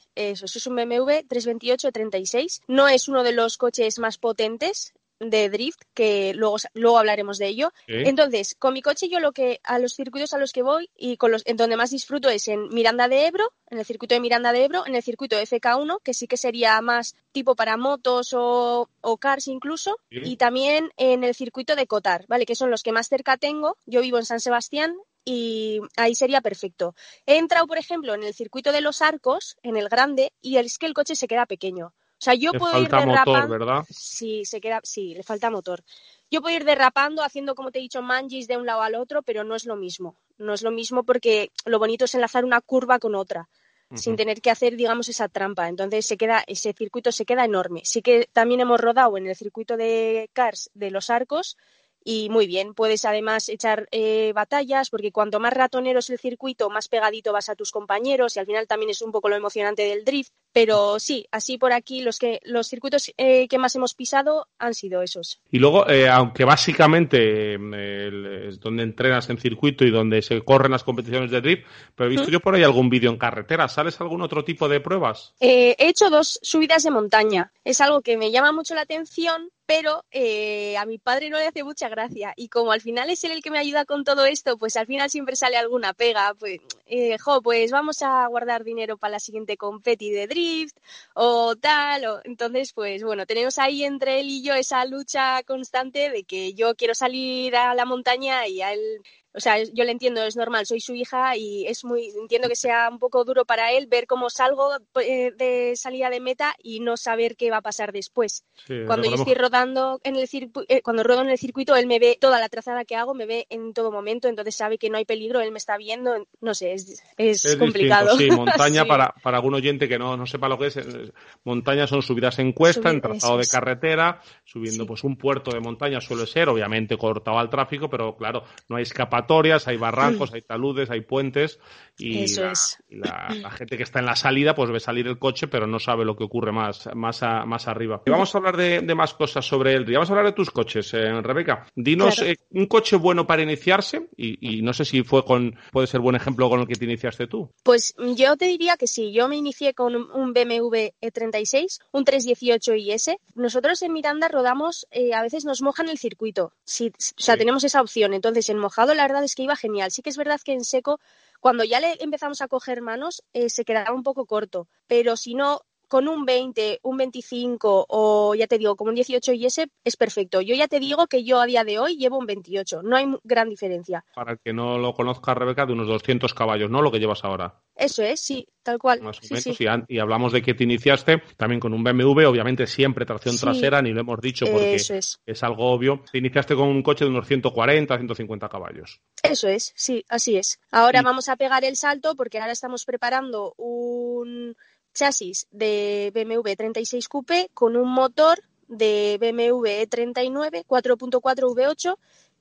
eso 0.44 0.60
es 0.60 0.68
un 0.68 0.76
BMW 0.76 1.24
328-36. 1.28 2.62
No 2.68 2.88
es 2.88 3.08
uno 3.08 3.24
de 3.24 3.32
los 3.32 3.58
coches 3.58 4.00
más 4.00 4.18
potentes 4.18 4.94
de 5.20 5.50
drift, 5.50 5.82
que 5.94 6.34
luego, 6.36 6.58
luego 6.74 7.00
hablaremos 7.00 7.38
de 7.38 7.48
ello. 7.48 7.74
Entonces, 7.88 8.56
con 8.58 8.74
mi 8.74 8.82
coche 8.82 9.10
yo 9.10 9.20
lo 9.20 9.32
que 9.32 9.60
a 9.64 9.80
los 9.80 9.94
circuitos 9.94 10.34
a 10.34 10.38
los 10.38 10.52
que 10.52 10.62
voy 10.62 10.90
y 10.96 11.18
con 11.18 11.32
los 11.32 11.44
en 11.46 11.58
donde 11.58 11.78
más 11.78 11.92
disfruto 11.92 12.30
es 12.30 12.48
en 12.48 12.70
Miranda 12.70 13.08
de 13.08 13.28
Ebro, 13.28 13.52
en 13.70 13.80
el 13.80 13.86
circuito 13.86 14.16
de 14.16 14.22
Miranda 14.22 14.52
de 14.52 14.66
Ebro, 14.66 14.86
en 14.86 14.96
el 14.96 15.04
circuito 15.04 15.38
FK1, 15.38 16.02
que 16.04 16.14
sí 16.14 16.28
que 16.28 16.38
sería 16.38 16.80
más 16.82 17.16
tipo 17.32 17.56
para 17.56 17.78
motos 17.78 18.34
o, 18.34 18.90
cars 19.20 19.48
incluso, 19.48 19.98
y 20.10 20.38
también 20.38 20.92
en 20.98 21.24
el 21.24 21.34
circuito 21.34 21.76
de 21.76 21.88
Cotar, 21.88 22.26
¿vale? 22.28 22.46
Que 22.46 22.56
son 22.56 22.70
los 22.70 22.84
que 22.84 22.92
más 22.92 23.08
cerca 23.08 23.38
tengo. 23.38 23.78
Yo 23.86 24.02
vivo 24.02 24.18
en 24.18 24.26
San 24.26 24.40
Sebastián 24.40 24.96
y 25.30 25.82
ahí 25.98 26.16
sería 26.16 26.40
perfecto. 26.40 26.96
He 27.26 27.36
entrado, 27.38 27.68
por 27.68 27.78
ejemplo, 27.78 28.14
en 28.14 28.24
el 28.24 28.34
circuito 28.34 28.72
de 28.72 28.80
los 28.80 29.02
arcos, 29.02 29.58
en 29.62 29.76
el 29.76 29.90
grande, 29.90 30.32
y 30.42 30.56
es 30.56 30.78
que 30.78 30.86
el 30.86 30.94
coche 30.94 31.18
se 31.18 31.28
queda 31.28 31.46
pequeño. 31.46 31.88
O 31.88 31.94
sea, 32.18 32.34
yo 32.34 32.54
puedo 32.54 32.82
ir 32.82 32.88
derrapando. 32.88 33.34
Motor, 33.34 33.50
¿verdad? 33.50 33.86
Sí, 33.90 34.46
se 34.46 34.62
queda, 34.62 34.80
sí, 34.84 35.16
le 35.16 35.24
falta 35.24 35.50
motor. 35.50 35.84
Yo 36.32 36.42
puedo 36.42 36.56
ir 36.56 36.64
derrapando, 36.64 37.24
haciendo, 37.24 37.56
como 37.56 37.72
te 37.72 37.80
he 37.80 37.82
dicho, 37.82 38.02
manjis 38.02 38.48
de 38.48 38.56
un 38.56 38.66
lado 38.66 38.82
al 38.82 38.96
otro, 38.96 39.22
pero 39.22 39.44
no 39.44 39.54
es 39.56 39.66
lo 39.66 39.76
mismo. 39.76 40.16
No 40.38 40.54
es 40.54 40.62
lo 40.62 40.72
mismo 40.72 41.04
porque 41.04 41.52
lo 41.66 41.78
bonito 41.78 42.06
es 42.06 42.16
enlazar 42.16 42.46
una 42.46 42.62
curva 42.62 42.98
con 42.98 43.14
otra, 43.14 43.50
sin 43.96 44.16
tener 44.16 44.40
que 44.40 44.50
hacer, 44.50 44.78
digamos, 44.78 45.10
esa 45.10 45.28
trampa. 45.28 45.68
Entonces 45.68 46.06
se 46.06 46.16
queda, 46.16 46.42
ese 46.48 46.72
circuito 46.72 47.12
se 47.12 47.26
queda 47.26 47.44
enorme. 47.44 47.82
Sí 47.84 48.02
que 48.02 48.30
también 48.32 48.62
hemos 48.62 48.80
rodado 48.80 49.18
en 49.18 49.28
el 49.28 49.36
circuito 49.36 49.76
de 49.76 50.30
Cars 50.32 50.70
de 50.74 50.90
los 50.90 51.10
arcos 51.10 51.58
y 52.04 52.30
muy 52.30 52.48
bien. 52.48 52.74
Puedes 52.74 53.06
además 53.06 53.50
echar 53.50 53.88
eh, 53.92 54.32
batallas 54.34 54.90
porque 54.90 55.12
cuanto 55.12 55.40
más 55.40 55.54
ratonero 55.54 56.00
es 56.00 56.10
el 56.10 56.20
circuito, 56.20 56.70
más 56.70 56.88
pegadito 56.88 57.34
vas 57.34 57.50
a 57.50 57.56
tus 57.56 57.72
compañeros 57.72 58.36
y 58.36 58.40
al 58.40 58.46
final 58.46 58.68
también 58.68 58.92
es 58.92 59.02
un 59.02 59.12
poco 59.12 59.30
lo 59.30 59.36
emocionante 59.36 59.84
del 59.84 60.06
drift. 60.06 60.32
Pero 60.58 61.00
sí, 61.00 61.28
así 61.32 61.60
por 61.60 61.72
aquí 61.72 62.02
los 62.02 62.18
que 62.18 62.40
los 62.44 62.68
circuitos 62.68 63.14
eh, 63.16 63.48
que 63.48 63.60
más 63.60 63.76
hemos 63.76 63.94
pisado 63.94 64.48
han 64.58 64.74
sido 64.74 65.04
esos. 65.04 65.40
Y 65.52 65.60
luego, 65.60 65.88
eh, 65.88 66.10
aunque 66.10 66.46
básicamente 66.46 67.54
es 68.48 68.60
donde 68.60 68.82
entrenas 68.82 69.30
en 69.30 69.38
circuito 69.38 69.86
y 69.86 69.92
donde 69.92 70.24
se 70.24 70.42
corren 70.42 70.72
las 70.72 70.84
competiciones 70.84 71.30
de 71.30 71.42
drift, 71.42 71.68
pero 71.94 72.10
he 72.10 72.16
visto 72.16 72.32
yo 72.32 72.40
por 72.40 72.56
ahí 72.56 72.64
algún 72.64 72.90
vídeo 72.90 73.12
en 73.12 73.18
carretera. 73.18 73.68
¿Sales 73.68 74.02
algún 74.02 74.24
otro 74.24 74.44
tipo 74.44 74.68
de 74.68 74.80
pruebas? 74.80 75.36
he 75.40 75.76
hecho 75.78 76.10
dos 76.10 76.40
subidas 76.42 76.82
de 76.82 76.90
montaña. 76.90 77.52
Es 77.64 77.80
algo 77.80 78.02
que 78.02 78.18
me 78.18 78.32
llama 78.32 78.52
mucho 78.52 78.74
la 78.74 78.82
atención 78.82 79.52
pero 79.68 80.06
eh, 80.12 80.78
a 80.78 80.86
mi 80.86 80.98
padre 80.98 81.30
no 81.30 81.38
le 81.38 81.46
hace 81.46 81.64
mucha 81.64 81.90
gracia 81.90 82.34
y 82.38 82.48
como 82.48 82.72
al 82.72 82.80
final 82.80 83.10
es 83.10 83.24
él 83.26 83.34
el 83.34 83.44
que 83.44 83.52
me 83.52 83.60
ayuda 83.60 83.84
con 83.84 84.06
todo 84.06 84.26
esto, 84.26 84.58
pues 84.58 84.78
al 84.78 84.88
final 84.88 85.10
siempre 85.10 85.36
sale 85.36 85.58
alguna 85.58 85.94
pega, 85.94 86.34
pues, 86.40 86.62
eh, 86.86 87.18
jo, 87.20 87.42
pues 87.42 87.70
vamos 87.70 88.02
a 88.02 88.26
guardar 88.28 88.64
dinero 88.64 88.98
para 88.98 89.12
la 89.12 89.20
siguiente 89.20 89.58
competi 89.58 90.10
de 90.10 90.26
drift 90.26 90.47
o 91.14 91.56
tal, 91.56 92.06
o, 92.06 92.22
entonces 92.24 92.74
pues 92.74 93.04
bueno, 93.04 93.26
tenemos 93.26 93.58
ahí 93.58 93.84
entre 93.84 94.20
él 94.20 94.28
y 94.30 94.44
yo 94.44 94.54
esa 94.54 94.86
lucha 94.86 95.42
constante 95.44 96.10
de 96.10 96.24
que 96.24 96.54
yo 96.54 96.76
quiero 96.76 96.96
salir 96.96 97.56
a 97.56 97.74
la 97.76 97.86
montaña 97.86 98.48
y 98.48 98.62
a 98.62 98.74
él 98.74 99.02
o 99.34 99.40
sea, 99.40 99.62
yo 99.62 99.84
le 99.84 99.92
entiendo, 99.92 100.24
es 100.24 100.36
normal, 100.36 100.66
soy 100.66 100.80
su 100.80 100.96
hija 100.96 101.38
y 101.38 101.68
es 101.68 101.84
muy, 101.86 102.10
entiendo 102.20 102.50
que 102.50 102.56
sea 102.56 102.90
un 102.90 102.98
poco 102.98 103.24
duro 103.24 103.46
para 103.46 103.72
él 103.72 103.88
ver 103.88 104.08
cómo 104.08 104.30
salgo 104.30 104.72
eh, 105.02 105.32
de 105.38 105.74
salida 105.76 106.10
de 106.10 106.20
meta 106.20 106.56
y 106.64 106.80
no 106.80 106.98
saber 106.98 107.36
qué 107.36 107.52
va 107.52 107.58
a 107.58 107.62
pasar 107.62 107.92
después. 107.92 108.46
cuando 108.88 109.08
yo 109.08 109.16
estoy 109.16 109.36
rodando 109.36 110.00
en 110.04 110.16
el 110.16 110.28
circuito, 110.28 110.64
eh, 110.74 110.82
cuando 110.82 111.04
rodo 111.04 111.22
en 111.22 111.30
el 111.30 111.38
circuito, 111.38 111.76
él 111.76 111.86
me 111.86 112.00
ve 112.00 112.18
toda 112.20 112.40
la 112.40 112.50
trazada 112.50 112.84
que 112.86 112.96
hago, 112.96 113.14
me 113.14 113.26
ve 113.26 113.46
en 113.50 113.74
todo 113.74 113.92
momento, 113.92 114.28
entonces 114.28 114.56
sabe 114.56 114.78
que 114.78 114.90
no 114.90 114.98
hay 114.98 115.06
peligro, 115.06 115.42
él 115.42 115.52
me 115.52 115.60
está 115.60 115.78
viendo, 115.78 116.28
no 116.42 116.54
sé, 116.56 116.74
es, 116.74 117.04
es, 117.18 117.56
complicado. 117.58 118.18
Sí, 118.18 118.32
montaña 118.32 118.86
para, 118.88 119.14
para 119.22 119.38
algún 119.38 119.54
oyente 119.54 119.88
que 119.88 120.00
no, 120.00 120.18
no 120.18 120.26
sepa 120.26 120.48
lo 120.48 120.58
que 120.58 120.68
es, 120.68 120.78
eh, 120.78 121.12
montaña 121.44 121.86
son 121.86 122.02
subidas 122.02 122.40
en 122.40 122.54
cuesta, 122.54 122.90
en 122.90 123.02
trazado 123.02 123.38
de 123.38 123.46
carretera, 123.46 124.20
subiendo 124.46 124.88
pues 124.88 125.04
un 125.04 125.16
puerto 125.16 125.52
de 125.52 125.60
montaña 125.60 126.02
suele 126.02 126.26
ser, 126.26 126.50
obviamente 126.50 126.98
cortado 126.98 127.38
al 127.38 127.50
tráfico, 127.50 127.88
pero 127.90 128.16
claro, 128.16 128.44
no 128.70 128.78
hay 128.78 128.84
escapatoria 128.84 129.17
hay 129.68 129.78
barrancos, 129.78 130.34
hay 130.34 130.42
taludes, 130.42 130.90
hay 130.90 131.02
puentes 131.02 131.60
y, 132.00 132.26
la, 132.90 133.52
gente 133.52 133.78
que 133.78 133.84
está 133.84 134.00
en 134.00 134.06
la 134.06 134.16
salida 134.16 134.54
pues 134.54 134.70
ve 134.70 134.80
salir 134.80 135.08
el 135.08 135.18
coche 135.18 135.48
pero 135.48 135.66
no 135.66 135.80
sabe 135.80 136.06
lo 136.06 136.16
que 136.16 136.24
ocurre 136.24 136.52
más, 136.52 136.90
más, 136.94 137.22
más 137.46 137.68
arriba. 137.68 138.02
Y 138.06 138.12
vamos 138.12 138.34
a 138.34 138.38
hablar 138.38 138.58
de, 138.58 138.82
más 138.96 139.14
cosas 139.14 139.46
sobre 139.46 139.74
el 139.74 139.86
Vamos 139.86 140.10
a 140.10 140.14
hablar 140.14 140.28
de 140.28 140.34
tus 140.34 140.52
coches, 140.52 140.94
eh, 140.94 141.22
Rebeca. 141.22 141.66
Dinos 141.76 142.22
eh, 142.22 142.38
un 142.52 142.68
coche 142.68 142.96
bueno 142.96 143.26
para 143.26 143.42
iniciarse 143.42 144.10
y, 144.16 144.62
no 144.62 144.74
sé 144.74 144.86
si 144.86 145.04
fue 145.04 145.24
con, 145.24 145.58
puede 145.72 145.88
ser 145.88 146.02
buen 146.02 146.16
ejemplo 146.16 146.50
con 146.50 146.62
el 146.62 146.68
que 146.68 146.76
te 146.76 146.86
iniciaste 146.86 147.28
tú. 147.28 147.52
Pues 147.64 147.96
yo 148.16 148.36
te 148.38 148.46
diría 148.46 148.78
que 148.78 148.88
sí. 148.88 149.12
Yo 149.12 149.28
me 149.28 149.38
inicié 149.38 149.74
con 149.74 149.96
un, 149.96 150.34
BMW 150.34 150.92
E36, 151.02 151.80
un 151.92 152.04
318 152.04 152.76
IS. 152.76 153.12
Nosotros 153.36 153.82
en 153.82 153.94
Miranda 153.94 154.28
rodamos, 154.28 154.88
eh, 154.92 155.14
a 155.14 155.22
veces 155.22 155.46
nos 155.46 155.62
mojan 155.62 155.90
el 155.90 155.98
circuito. 155.98 156.54
Si, 156.64 156.88
o 156.90 156.92
sea, 157.18 157.38
tenemos 157.38 157.64
esa 157.64 157.82
opción. 157.82 158.14
Entonces, 158.14 158.50
en 158.50 158.60
mojado, 158.60 158.94
la 158.94 159.07
verdad 159.08 159.24
es 159.24 159.36
que 159.36 159.44
iba 159.44 159.56
genial. 159.56 159.92
Sí 159.92 160.02
que 160.02 160.10
es 160.10 160.18
verdad 160.18 160.40
que 160.44 160.54
en 160.54 160.64
seco, 160.64 161.00
cuando 161.40 161.64
ya 161.64 161.80
le 161.80 161.96
empezamos 162.04 162.42
a 162.42 162.48
coger 162.48 162.82
manos, 162.82 163.24
eh, 163.34 163.50
se 163.50 163.66
quedaba 163.66 163.94
un 163.94 164.04
poco 164.04 164.26
corto. 164.26 164.68
Pero 164.88 165.18
si 165.18 165.34
no, 165.34 165.62
con 165.88 166.08
un 166.08 166.26
20, 166.26 166.80
un 166.84 166.98
25 166.98 167.86
o 167.90 168.36
ya 168.36 168.48
te 168.48 168.58
digo, 168.58 168.76
como 168.76 168.90
un 168.90 168.96
18 168.96 169.34
y 169.34 169.46
ese 169.46 169.70
es 169.84 169.96
perfecto. 169.96 170.42
Yo 170.42 170.56
ya 170.56 170.68
te 170.68 170.80
digo 170.80 171.08
que 171.08 171.24
yo 171.24 171.40
a 171.40 171.46
día 171.46 171.64
de 171.64 171.80
hoy 171.80 171.98
llevo 171.98 172.18
un 172.18 172.26
28, 172.26 172.82
no 172.84 172.96
hay 172.96 173.08
gran 173.24 173.50
diferencia. 173.50 174.04
Para 174.14 174.34
el 174.34 174.40
que 174.40 174.54
no 174.54 174.78
lo 174.78 174.94
conozca, 174.94 175.34
Rebeca, 175.34 175.66
de 175.66 175.74
unos 175.74 175.88
200 175.88 176.34
caballos, 176.34 176.70
¿no? 176.70 176.82
Lo 176.82 176.92
que 176.92 177.00
llevas 177.00 177.24
ahora. 177.24 177.62
Eso 177.76 178.04
es, 178.04 178.20
sí, 178.20 178.48
tal 178.64 178.80
cual. 178.80 179.02
Más 179.02 179.20
o 179.20 179.22
menos, 179.30 179.86
Y, 179.88 180.00
hablamos 180.00 180.34
de 180.34 180.42
que 180.42 180.54
te 180.54 180.64
iniciaste 180.64 181.22
también 181.38 181.60
con 181.60 181.74
un 181.74 181.84
BMW, 181.84 182.26
obviamente 182.26 182.66
siempre 182.66 183.06
tracción 183.06 183.38
trasera, 183.38 183.82
ni 183.82 183.92
lo 183.92 184.02
hemos 184.02 184.20
dicho 184.20 184.46
porque 184.46 184.76
es. 184.76 185.20
es. 185.26 185.44
algo 185.44 185.72
obvio. 185.72 186.04
Te 186.12 186.18
iniciaste 186.18 186.56
con 186.56 186.68
un 186.68 186.82
coche 186.82 187.06
de 187.06 187.12
unos 187.12 187.28
140, 187.28 187.96
150 187.96 188.50
caballos. 188.50 189.00
Eso 189.22 189.48
es, 189.48 189.74
sí, 189.76 190.04
así 190.10 190.38
es. 190.38 190.60
Ahora 190.72 191.02
vamos 191.02 191.30
a 191.30 191.36
pegar 191.36 191.64
el 191.64 191.76
salto 191.76 192.16
porque 192.16 192.40
ahora 192.40 192.54
estamos 192.54 192.84
preparando 192.84 193.54
un 193.58 194.56
chasis 194.98 195.48
de 195.52 196.12
BMW 196.14 196.56
36 196.56 197.08
Coupe 197.08 197.50
con 197.54 197.76
un 197.76 197.90
motor 197.94 198.40
de 198.68 199.18
BMW 199.22 199.86
E39 199.86 200.66
4.4 200.66 201.22
V8 201.22 201.98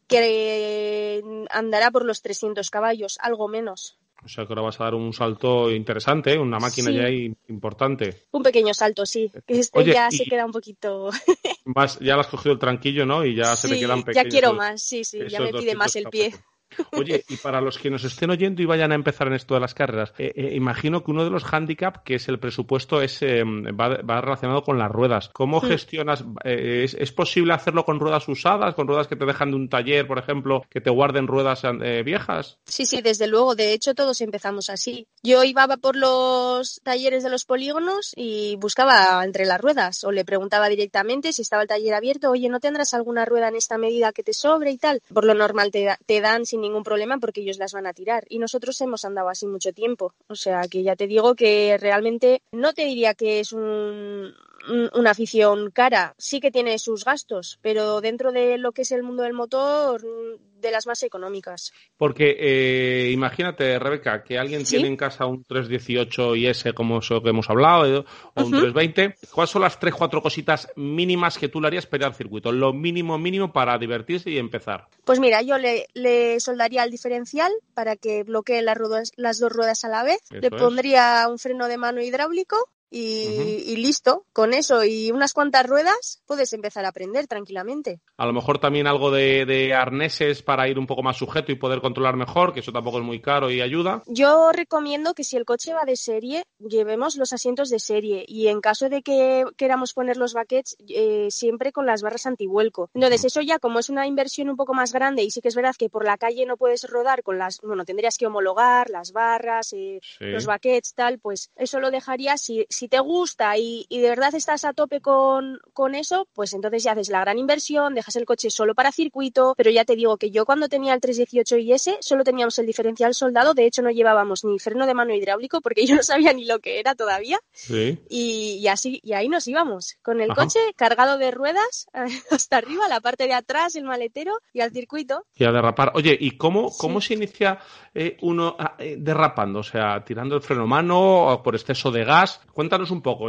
que 0.08 1.46
andará 1.50 1.90
por 1.90 2.04
los 2.04 2.22
300 2.22 2.70
caballos, 2.70 3.18
algo 3.20 3.48
menos. 3.48 3.98
O 4.24 4.28
sea 4.28 4.44
que 4.46 4.52
ahora 4.52 4.62
vas 4.62 4.80
a 4.80 4.84
dar 4.84 4.94
un 4.94 5.12
salto 5.12 5.70
interesante, 5.70 6.32
¿eh? 6.32 6.38
una 6.38 6.58
máquina 6.58 6.90
ya 6.90 7.08
importante. 7.48 8.26
Un 8.32 8.42
pequeño 8.42 8.72
salto, 8.72 9.04
sí. 9.04 9.30
Este 9.46 9.84
ya 9.84 10.10
se 10.10 10.24
queda 10.24 10.46
un 10.46 10.52
poquito. 10.52 11.10
ya 12.00 12.14
le 12.14 12.20
has 12.20 12.26
cogido 12.26 12.54
el 12.54 12.58
tranquillo, 12.58 13.04
¿no? 13.04 13.24
Y 13.24 13.36
ya 13.36 13.54
se 13.54 13.68
te 13.68 13.78
quedan 13.78 14.02
pequeños. 14.02 14.24
Ya 14.24 14.30
quiero 14.30 14.54
más, 14.54 14.82
sí, 14.82 15.04
sí, 15.04 15.20
ya 15.28 15.40
me 15.40 15.52
pide 15.52 15.74
más 15.76 15.94
el 15.96 16.06
pie. 16.06 16.32
Oye, 16.92 17.24
y 17.28 17.36
para 17.36 17.60
los 17.60 17.78
que 17.78 17.90
nos 17.90 18.04
estén 18.04 18.30
oyendo 18.30 18.62
y 18.62 18.66
vayan 18.66 18.92
a 18.92 18.94
empezar 18.94 19.26
en 19.28 19.34
esto 19.34 19.54
de 19.54 19.60
las 19.60 19.74
carreras, 19.74 20.12
eh, 20.18 20.32
eh, 20.34 20.54
imagino 20.54 21.02
que 21.02 21.10
uno 21.10 21.24
de 21.24 21.30
los 21.30 21.44
hándicaps, 21.44 22.00
que 22.04 22.14
es 22.16 22.28
el 22.28 22.38
presupuesto, 22.38 23.02
es 23.02 23.22
eh, 23.22 23.42
va, 23.44 24.20
relacionado 24.20 24.62
con 24.62 24.78
las 24.78 24.90
ruedas. 24.90 25.30
¿Cómo 25.32 25.60
gestionas? 25.60 26.24
es, 26.44 27.12
posible 27.12 27.54
hacerlo 27.54 27.84
con 27.84 27.98
ruedas 27.98 28.28
usadas, 28.28 28.74
con 28.74 28.86
ruedas 28.86 29.08
que 29.08 29.16
te 29.16 29.24
dejan 29.24 29.50
de 29.50 29.56
un 29.56 29.68
taller, 29.68 30.06
por 30.06 30.18
ejemplo, 30.18 30.64
que 30.68 30.80
te 30.80 30.90
guarden 30.90 31.26
ruedas 31.26 31.62
viejas? 32.04 32.58
Sí, 32.64 32.84
sí, 32.84 33.00
desde 33.00 33.26
luego. 33.26 33.54
De 33.54 33.72
hecho, 33.72 33.94
todos 33.94 34.20
empezamos 34.20 34.68
así. 34.70 35.06
Yo 35.22 35.44
iba 35.44 35.66
por 35.76 35.96
los 35.96 36.80
talleres 36.82 37.22
de 37.22 37.30
los 37.30 37.44
polígonos 37.44 38.12
y 38.14 38.56
buscaba 38.56 39.24
entre 39.24 39.46
las 39.46 39.60
ruedas 39.60 40.04
o 40.04 40.12
le 40.12 40.24
preguntaba 40.24 40.68
directamente 40.68 41.32
si 41.32 41.42
estaba 41.42 41.62
el 41.62 41.68
taller 41.68 41.94
abierto, 41.94 42.30
oye, 42.30 42.48
¿no 42.48 42.60
tendrás 42.60 42.94
alguna 42.94 43.24
rueda 43.24 43.48
en 43.48 43.56
esta 43.56 43.78
medida 43.78 44.12
que 44.12 44.22
te 44.22 44.32
sobre 44.32 44.70
y 44.72 44.78
tal? 44.78 45.02
Por 45.12 45.24
lo 45.24 45.34
normal 45.34 45.70
te, 45.70 45.88
te 46.04 46.20
dan 46.20 46.46
sin 46.46 46.64
ningún 46.66 46.82
problema 46.82 47.18
porque 47.18 47.40
ellos 47.40 47.58
las 47.58 47.72
van 47.72 47.86
a 47.86 47.92
tirar. 47.92 48.24
Y 48.28 48.38
nosotros 48.38 48.80
hemos 48.80 49.04
andado 49.04 49.28
así 49.28 49.46
mucho 49.46 49.72
tiempo. 49.72 50.14
O 50.28 50.34
sea 50.34 50.62
que 50.70 50.82
ya 50.82 50.96
te 50.96 51.06
digo 51.06 51.34
que 51.34 51.76
realmente 51.78 52.42
no 52.52 52.72
te 52.72 52.84
diría 52.84 53.14
que 53.14 53.40
es 53.40 53.52
un, 53.52 54.34
una 54.94 55.10
afición 55.10 55.70
cara. 55.70 56.14
Sí 56.18 56.40
que 56.40 56.50
tiene 56.50 56.78
sus 56.78 57.04
gastos, 57.04 57.58
pero 57.62 58.00
dentro 58.00 58.32
de 58.32 58.58
lo 58.58 58.72
que 58.72 58.82
es 58.82 58.92
el 58.92 59.02
mundo 59.02 59.22
del 59.22 59.32
motor, 59.32 60.02
de 60.60 60.70
las 60.70 60.86
más 60.86 61.02
económicas. 61.02 61.72
Porque 61.96 62.36
eh, 62.38 63.10
imagínate, 63.12 63.78
Rebeca, 63.78 64.22
que 64.22 64.38
alguien 64.38 64.64
tiene 64.64 64.88
en 64.88 64.96
casa 64.96 65.26
un 65.26 65.44
318 65.44 66.36
IS, 66.36 66.64
como 66.74 66.98
eso 66.98 67.22
que 67.22 67.30
hemos 67.30 67.48
hablado, 67.48 67.86
eh, 67.86 68.04
o 68.34 68.44
un 68.44 68.50
320. 68.50 69.16
¿Cuáles 69.32 69.50
son 69.50 69.62
las 69.62 69.78
tres, 69.78 69.94
cuatro 69.94 70.22
cositas 70.22 70.68
mínimas 70.76 71.38
que 71.38 71.48
tú 71.48 71.60
le 71.60 71.68
harías 71.68 71.86
para 71.86 72.06
el 72.06 72.14
circuito? 72.14 72.52
Lo 72.52 72.72
mínimo, 72.72 73.18
mínimo 73.18 73.52
para 73.52 73.78
divertirse 73.78 74.30
y 74.30 74.38
empezar. 74.38 74.88
Pues 75.04 75.20
mira, 75.20 75.42
yo 75.42 75.58
le, 75.58 75.86
le 75.94 76.40
soldaría 76.40 76.84
el 76.84 76.90
diferencial 76.90 77.52
para 77.74 77.96
que 77.96 78.24
bloquee 78.24 78.62
las, 78.62 78.78
las 79.16 79.38
dos 79.38 79.52
ruedas 79.52 79.84
a 79.84 79.88
la 79.88 80.02
vez. 80.02 80.20
le 80.30 80.50
pondría 80.50 81.26
un 81.28 81.38
freno 81.38 81.68
de 81.68 81.78
mano 81.78 82.00
hidráulico 82.00 82.56
y, 82.90 83.76
listo, 83.76 84.24
con 84.32 84.54
eso 84.54 84.84
y 84.84 85.10
unas 85.10 85.32
cuantas 85.32 85.66
ruedas 85.66 86.22
puedes 86.26 86.52
empezar 86.52 86.84
a 86.84 86.88
aprender 86.88 87.26
tranquilamente. 87.26 88.00
A 88.16 88.26
lo 88.26 88.32
mejor 88.32 88.58
también 88.58 88.86
algo 88.86 89.10
de, 89.10 89.74
arneses 89.74 90.42
para 90.42 90.68
ir 90.68 90.78
un 90.78 90.86
poco 90.86 91.02
más 91.02 91.16
sujeto 91.16 91.52
y 91.52 91.56
poder 91.56 91.80
controlar 91.80 92.16
mejor, 92.16 92.52
que 92.52 92.60
eso 92.60 92.72
tampoco 92.72 92.98
es 92.98 93.04
muy 93.04 93.20
caro 93.20 93.50
y 93.50 93.60
ayuda. 93.60 94.02
Yo 94.06 94.52
recomiendo 94.52 95.14
que 95.14 95.24
si 95.24 95.36
el 95.36 95.44
coche 95.44 95.74
va 95.74 95.84
de 95.84 95.96
serie, 95.96 96.44
llevemos 96.58 97.16
los 97.16 97.32
asientos 97.32 97.68
de 97.70 97.78
serie 97.78 98.24
y 98.26 98.48
en 98.48 98.60
caso 98.60 98.88
de 98.88 99.02
que 99.02 99.44
queramos 99.56 99.92
poner 99.92 100.16
los 100.16 100.34
baquets, 100.34 100.76
eh, 100.88 101.28
siempre 101.30 101.72
con 101.72 101.86
las 101.86 102.02
barras 102.02 102.26
antivuelco. 102.26 102.90
Entonces, 102.94 103.24
eso 103.24 103.40
ya 103.40 103.58
como 103.58 103.78
es 103.78 103.90
una 103.90 104.06
inversión 104.06 104.48
un 104.48 104.56
poco 104.56 104.74
más 104.74 104.92
grande 104.92 105.22
y 105.22 105.30
sí 105.30 105.40
que 105.40 105.48
es 105.48 105.54
verdad 105.54 105.74
que 105.76 105.88
por 105.88 106.04
la 106.04 106.16
calle 106.16 106.46
no 106.46 106.56
puedes 106.56 106.84
rodar 106.88 107.22
con 107.22 107.38
las, 107.38 107.60
bueno, 107.60 107.84
tendrías 107.84 108.16
que 108.16 108.26
homologar 108.26 108.90
las 108.90 109.12
barras, 109.12 109.72
eh, 109.72 110.00
los 110.20 110.46
baquets, 110.46 110.94
tal, 110.94 111.18
pues 111.18 111.50
eso 111.56 111.80
lo 111.80 111.90
dejaría 111.90 112.36
si 112.36 112.66
si 112.76 112.88
te 112.88 113.00
gusta 113.00 113.56
y, 113.56 113.86
de 113.88 114.08
verdad 114.08 114.34
estás 114.34 114.64
a 114.64 114.74
tope 114.74 115.00
con, 115.00 115.58
con, 115.72 115.94
eso, 115.94 116.28
pues 116.34 116.52
entonces 116.52 116.82
ya 116.82 116.92
haces 116.92 117.08
la 117.08 117.20
gran 117.20 117.38
inversión, 117.38 117.94
dejas 117.94 118.16
el 118.16 118.26
coche 118.26 118.50
solo 118.50 118.74
para 118.74 118.92
circuito, 118.92 119.54
pero 119.56 119.70
ya 119.70 119.86
te 119.86 119.96
digo 119.96 120.18
que 120.18 120.30
yo 120.30 120.44
cuando 120.44 120.68
tenía 120.68 120.92
el 120.92 121.00
318 121.00 121.56
IS 121.56 121.98
solo 122.00 122.22
teníamos 122.22 122.58
el 122.58 122.66
diferencial 122.66 123.14
soldado, 123.14 123.54
de 123.54 123.64
hecho 123.64 123.80
no 123.80 123.90
llevábamos 123.90 124.44
ni 124.44 124.58
freno 124.58 124.86
de 124.86 124.92
mano 124.92 125.14
hidráulico 125.14 125.62
porque 125.62 125.86
yo 125.86 125.96
no 125.96 126.02
sabía 126.02 126.34
ni 126.34 126.44
lo 126.44 126.58
que 126.58 126.78
era 126.78 126.94
todavía. 126.94 127.40
Y, 128.08 128.66
así, 128.68 129.00
y 129.02 129.14
ahí 129.14 129.28
nos 129.28 129.48
íbamos, 129.48 129.96
con 130.02 130.20
el 130.20 130.34
coche 130.34 130.58
cargado 130.76 131.16
de 131.16 131.30
ruedas 131.30 131.86
hasta 132.30 132.58
arriba, 132.58 132.88
la 132.88 133.00
parte 133.00 133.26
de 133.26 133.32
atrás, 133.32 133.74
el 133.76 133.84
maletero 133.84 134.38
y 134.52 134.60
al 134.60 134.72
circuito. 134.72 135.24
Y 135.34 135.44
a 135.44 135.52
derrapar. 135.52 135.92
Oye, 135.94 136.16
¿y 136.18 136.32
cómo, 136.32 136.70
cómo 136.76 137.00
se 137.00 137.14
inicia 137.14 137.58
eh, 137.94 138.18
uno 138.20 138.54
ah, 138.58 138.76
eh, 138.78 138.96
derrapando? 138.98 139.60
O 139.60 139.64
sea, 139.64 140.04
tirando 140.04 140.36
el 140.36 140.42
freno 140.42 140.66
mano 140.66 141.32
o 141.32 141.42
por 141.42 141.54
exceso 141.54 141.90
de 141.90 142.04
gas. 142.04 142.40
Cuéntanos 142.66 142.90
un 142.90 143.00
poco. 143.00 143.28